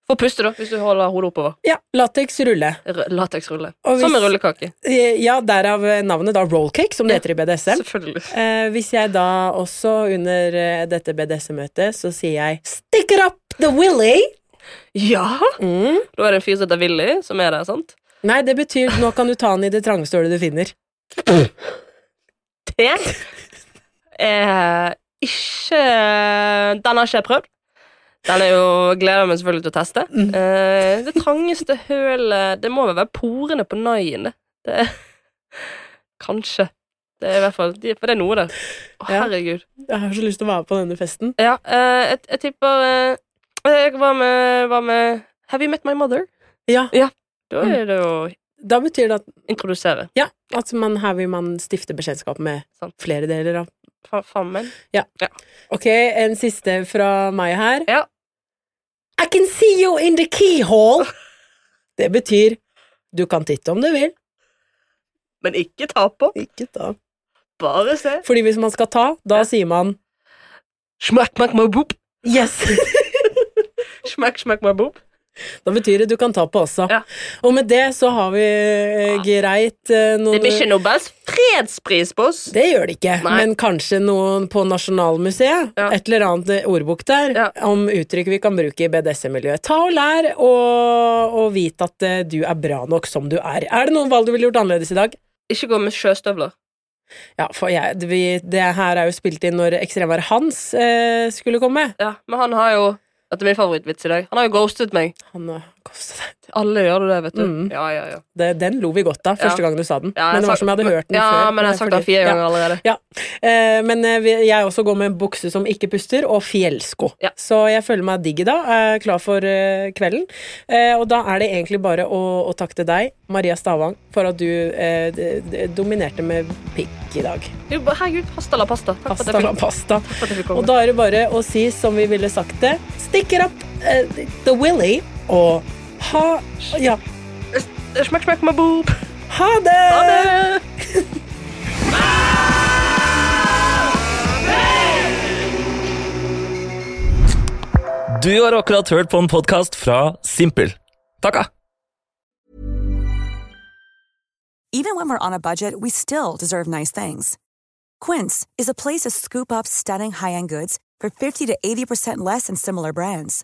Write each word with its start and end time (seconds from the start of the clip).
Få 0.10 0.15
puste, 0.17 0.44
da, 0.44 0.50
hvis 0.58 0.70
du 0.74 0.78
holder 0.82 1.08
hodet 1.13 1.30
oppover. 1.32 1.54
Ja, 1.63 1.76
lateks 1.96 2.39
rulle. 2.46 2.76
R- 2.86 3.06
Lateksrulle. 3.10 3.70
Og 3.86 3.94
hvis- 3.96 4.02
Som 4.02 4.15
en 4.15 4.22
rullekake. 4.24 4.72
Eh, 4.84 5.15
Ja, 5.22 5.39
derav 5.41 5.80
navnet 6.04 6.34
da 6.34 6.44
rollcake, 6.44 6.94
som 6.94 7.08
det 7.08 7.13
Ja. 7.13 7.20
heter 7.20 7.32
i 7.32 7.34
BDSM. 7.46 7.78
Selvfølgelig. 7.84 8.24
Eh, 8.36 8.70
hvis 8.72 8.91
jeg 8.91 9.12
da 9.13 9.52
også 9.54 10.12
under 10.13 10.54
eh, 10.56 10.86
dette 10.88 11.13
BDSM-møtet, 11.13 11.94
så 11.96 12.12
sier 12.12 12.34
jeg 12.34 12.60
'stick 12.63 13.12
it 13.12 13.20
up 13.26 13.38
the 13.60 13.67
willy'. 13.67 14.22
Ja! 14.94 15.39
Mm. 15.62 16.00
Da 16.17 16.24
er 16.28 16.32
det 16.32 16.36
en 16.36 16.41
fyr 16.41 16.58
som 16.58 16.67
heter 16.67 16.80
Willy, 16.80 17.22
som 17.24 17.39
er 17.39 17.52
der, 17.52 17.63
sant? 17.63 17.96
Nei, 18.23 18.41
det 18.45 18.55
betyr 18.57 18.89
'nå 19.01 19.12
kan 19.15 19.27
du 19.27 19.34
ta 19.36 19.55
den 19.55 19.63
i 19.65 19.69
det 19.73 19.84
trangeste 19.84 20.17
hølet 20.17 20.31
du 20.31 20.39
finner'. 20.39 20.73
Det 22.77 22.89
er 24.19 24.93
ikke 25.21 25.81
Den 26.84 26.97
har 26.97 27.05
ikke 27.05 27.17
jeg 27.17 27.23
prøvd. 27.23 27.47
Den 28.27 28.41
er 28.45 28.51
jo, 28.53 28.65
gleder 29.01 29.19
jeg 29.23 29.27
meg 29.31 29.38
selvfølgelig 29.39 29.63
til 29.65 29.71
å 29.71 29.77
teste. 29.79 30.01
Mm. 30.13 30.27
Eh, 30.38 30.99
det 31.07 31.13
trangeste 31.23 31.75
hølet 31.88 32.62
Det 32.62 32.69
må 32.71 32.86
vel 32.86 32.95
være 32.99 33.10
porene 33.17 33.63
på 33.65 33.75
naien, 33.81 34.23
det. 34.29 34.34
er, 34.67 34.91
kanskje. 36.21 36.67
Det 37.21 37.29
er 37.29 37.38
i 37.38 37.41
hvert 37.41 37.53
fall 37.57 37.73
For 37.73 38.05
det 38.07 38.13
er 38.15 38.19
noe 38.21 38.36
der. 38.36 38.53
Å, 39.01 39.10
Ja. 39.10 39.23
herregud. 39.23 39.65
Jeg 39.89 39.99
har 39.99 40.13
så 40.13 40.21
lyst 40.21 40.38
til 40.39 40.47
å 40.47 40.51
være 40.53 40.65
på 40.69 40.77
denne 40.77 40.97
festen. 40.97 41.34
Ja, 41.39 41.57
eh, 41.65 42.12
jeg, 42.13 42.19
jeg 42.29 42.39
tipper 42.39 42.86
eh, 42.86 43.17
Jeg 43.65 43.93
var 43.99 44.13
med, 44.13 44.67
var 44.69 44.81
med 44.81 45.21
Have 45.49 45.63
you 45.63 45.69
met 45.69 45.84
my 45.86 45.93
mother? 45.93 46.27
Ja. 46.69 46.88
Ja, 46.93 47.10
Da 47.51 47.61
er 47.67 47.85
det 47.89 47.99
å 48.05 48.13
da 48.61 48.77
betyr 48.79 49.07
det 49.09 49.15
at, 49.17 49.23
introdusere. 49.49 50.03
ja, 50.15 50.27
at 50.53 50.69
man, 50.77 50.97
her 51.01 51.15
vil 51.17 51.29
man 51.33 51.55
stifte 51.59 51.95
bekjentskap 51.97 52.37
med 52.39 52.61
Sant. 52.77 52.93
flere 53.01 53.25
deler 53.29 53.63
av 53.63 53.69
Fa- 54.05 54.21
Fammen. 54.25 54.67
Ok, 55.73 55.85
en 55.89 56.35
siste 56.37 56.75
fra 56.89 57.31
meg 57.33 57.55
her. 57.57 57.83
Ja. 57.89 58.03
I 59.21 59.25
can 59.33 59.47
see 59.49 59.81
you 59.81 59.97
in 59.97 60.15
the 60.15 60.25
keyhole. 60.29 61.05
Det 61.97 62.11
betyr 62.13 62.55
du 63.13 63.25
kan 63.29 63.43
titte 63.45 63.71
om 63.73 63.81
du 63.81 63.89
vil. 63.93 64.13
Men 65.43 65.57
ikke 65.57 65.87
ta 65.91 66.07
på. 66.09 66.31
Ikke 66.37 66.65
ta. 66.73 66.93
Bare 67.61 67.97
se. 67.97 68.19
Fordi 68.25 68.41
hvis 68.45 68.57
man 68.61 68.71
skal 68.73 68.87
ta, 68.93 69.05
da 69.25 69.41
sier 69.45 69.65
man 69.69 69.95
Smack, 71.01 71.33
smack, 71.35 71.53
my 71.57 71.65
boop. 71.67 71.93
yes. 72.25 72.61
Smack, 74.05 74.37
smack, 74.39 74.61
my 74.61 74.73
boop. 74.73 74.97
Da 75.63 75.72
betyr 75.72 76.02
det 76.04 76.10
du 76.12 76.17
kan 76.20 76.34
ta 76.36 76.44
på 76.52 76.65
også. 76.65 76.86
Ja. 76.91 77.02
Og 77.48 77.54
med 77.56 77.67
det 77.72 77.94
så 77.96 78.10
har 78.12 78.34
vi 78.34 78.41
eh, 78.44 79.22
greit 79.24 79.89
eh, 79.94 80.17
noen 80.20 80.36
Det 80.36 80.41
blir 80.44 80.58
ikke 80.58 80.67
Nobels 80.70 81.08
fredspris 81.32 82.12
på 82.17 82.26
oss. 82.30 82.41
Det 82.54 82.65
gjør 82.67 82.89
det 82.91 82.98
ikke, 83.00 83.15
Nei. 83.24 83.36
men 83.39 83.56
kanskje 83.60 84.02
noen 84.04 84.50
på 84.52 84.65
Nasjonalmuseet, 84.67 85.72
Ja. 85.80 85.88
et 85.96 86.08
eller 86.10 86.26
annet 86.28 86.65
ordbok 86.67 87.06
der, 87.08 87.32
Ja. 87.38 87.48
om 87.65 87.88
uttrykk 87.88 88.28
vi 88.28 88.39
kan 88.44 88.56
bruke 88.60 88.84
i 88.86 88.89
BDSM-miljøet. 88.91 89.62
Ta 89.63 89.80
og 89.88 89.94
lær, 89.96 90.34
og, 90.38 91.34
og 91.46 91.54
vit 91.56 91.80
at 91.82 92.04
eh, 92.04 92.24
du 92.28 92.41
er 92.44 92.56
bra 92.56 92.84
nok 92.86 93.08
som 93.08 93.30
du 93.32 93.38
er. 93.39 93.65
Er 93.72 93.86
det 93.88 93.96
noen 93.96 94.12
valg 94.12 94.28
du 94.28 94.34
ville 94.36 94.50
gjort 94.50 94.60
annerledes 94.65 94.91
i 94.91 95.00
dag? 95.00 95.15
Ikke 95.52 95.67
gå 95.72 95.80
med 95.80 95.96
sjøstøvler. 95.96 96.52
Ja, 97.39 97.50
for 97.52 97.67
jeg, 97.67 97.98
det, 98.00 98.08
vi, 98.08 98.22
det 98.39 98.62
her 98.78 98.96
er 99.02 99.10
jo 99.10 99.15
spilt 99.15 99.44
inn 99.44 99.58
når 99.60 99.76
ekstremværet 99.82 100.30
Hans 100.30 100.74
eh, 100.74 101.28
skulle 101.36 101.60
komme. 101.60 101.89
Ja, 102.00 102.13
Men 102.28 102.39
han 102.39 102.54
har 102.56 102.72
jo 102.78 102.86
Dette 103.32 103.46
er 103.46 103.48
min 103.48 103.56
favorittvits 103.56 104.06
i 104.06 104.10
dag. 104.12 104.26
Han 104.28 104.38
har 104.41 104.50
jo 104.50 104.52
ghostet 104.58 104.91
meg. 104.91 105.13
Han 105.32 105.48
deg. 105.86 106.38
Alle 106.60 106.82
gjør 106.84 107.06
det, 107.08 107.17
vet 107.24 107.36
du. 107.38 107.44
Mm. 107.48 107.67
Ja, 107.72 107.84
ja, 107.96 108.04
ja. 108.12 108.17
Det, 108.36 108.48
den 108.60 108.80
lo 108.84 108.89
vi 108.91 109.04
godt 109.08 109.26
av 109.30 109.38
første 109.39 109.62
Ja. 109.62 109.67
gang 109.70 109.78
du 109.78 109.84
sa 109.88 110.00
den. 110.04 110.12
Ja, 110.17 110.32
men 110.34 110.41
det 110.41 110.48
var 110.50 110.56
sagt, 110.58 110.60
som 110.60 110.67
jeg 110.72 110.78
hadde 110.78 110.96
hørt 110.96 111.08
den 111.08 111.15
ja, 111.15 111.28
før. 111.32 111.54
men 111.56 111.63
jeg 111.63 111.72
har 111.72 111.78
sagt 111.80 111.91
den 111.91 112.02
fordi- 112.02 112.10
fire 112.12 112.22
ja. 112.22 112.28
ganger 112.32 112.46
allerede. 112.50 112.80
Ja, 112.84 112.96
eh, 113.41 113.82
men 113.88 114.06
eh, 114.06 114.28
jeg 114.48 114.65
også 114.67 114.84
går 114.84 114.98
med 114.98 115.17
bukse 115.22 115.52
som 115.52 115.65
ikke 115.65 115.89
puster, 115.94 116.28
og 116.28 116.44
fjellsko. 116.44 117.12
Ja. 117.24 117.32
Så 117.39 117.62
jeg 117.72 117.84
føler 117.88 118.04
meg 118.04 118.22
digg 118.24 118.44
i 118.44 118.44
dag, 118.44 118.67
er 118.67 119.00
klar 119.00 119.20
for 119.24 119.38
eh, 119.48 119.91
kvelden. 119.96 120.26
Eh, 120.67 120.94
og 121.00 121.08
da 121.08 121.22
er 121.36 121.39
det 121.39 121.50
egentlig 121.56 121.82
bare 121.82 122.04
å, 122.06 122.22
å 122.50 122.54
takke 122.58 122.76
til 122.82 122.86
deg, 122.91 123.12
Maria 123.32 123.56
Stavang, 123.56 123.96
for 124.12 124.28
at 124.28 124.38
du 124.38 124.48
eh, 124.48 125.12
dominerte 125.72 126.22
med 126.22 126.52
pikk 126.76 127.15
i 127.15 127.26
dag. 127.26 127.48
Herregud, 127.72 128.28
pasta 128.36 128.58
la 128.60 128.65
pasta. 128.67 128.96
Takk 129.00 129.17
Pasta 129.17 129.39
la 129.39 129.54
pasta. 129.56 130.02
Og 130.52 130.65
da 130.67 130.82
er 130.82 130.91
det 130.91 131.00
bare 131.00 131.28
å 131.32 131.41
si 131.46 131.70
som 131.72 131.96
vi 131.96 132.08
ville 132.12 132.28
sagt 132.30 132.60
det, 132.60 132.78
stikker 133.08 133.48
it 133.48 133.70
Uh, 133.82 134.06
the 134.44 134.54
willy 134.54 135.02
or 135.28 135.63
ha, 136.00 136.41
yeah. 136.78 136.94
Uh, 136.94 138.04
schmack, 138.04 138.22
schmack 138.22 138.41
my 138.44 138.52
boob. 138.52 138.89
Harder. 139.30 139.70
Harder. 139.70 140.62
Du 148.24 148.41
har 148.41 148.54
akkurat 148.54 148.89
hørt 148.89 149.10
på 149.10 149.17
en 149.17 149.28
podkast 149.28 149.76
fra 149.76 150.15
Simpel. 150.22 150.74
Takka! 151.22 151.46
Even 154.74 154.96
when 154.96 155.10
we're 155.10 155.28
on 155.28 155.34
a 155.34 155.39
budget, 155.39 155.74
we 155.82 155.89
still 155.89 156.38
deserve 156.39 156.67
nice 156.67 156.91
things. 156.91 157.38
Quince 158.06 158.46
is 158.58 158.70
a 158.70 158.74
place 158.74 159.02
to 159.02 159.10
scoop 159.10 159.52
up 159.52 159.67
stunning 159.67 160.12
high-end 160.12 160.50
goods 160.50 160.78
for 161.02 161.10
50 161.10 161.46
to 161.48 161.58
80% 161.65 162.17
less 162.26 162.48
than 162.48 162.56
similar 162.56 162.94
brands. 162.94 163.44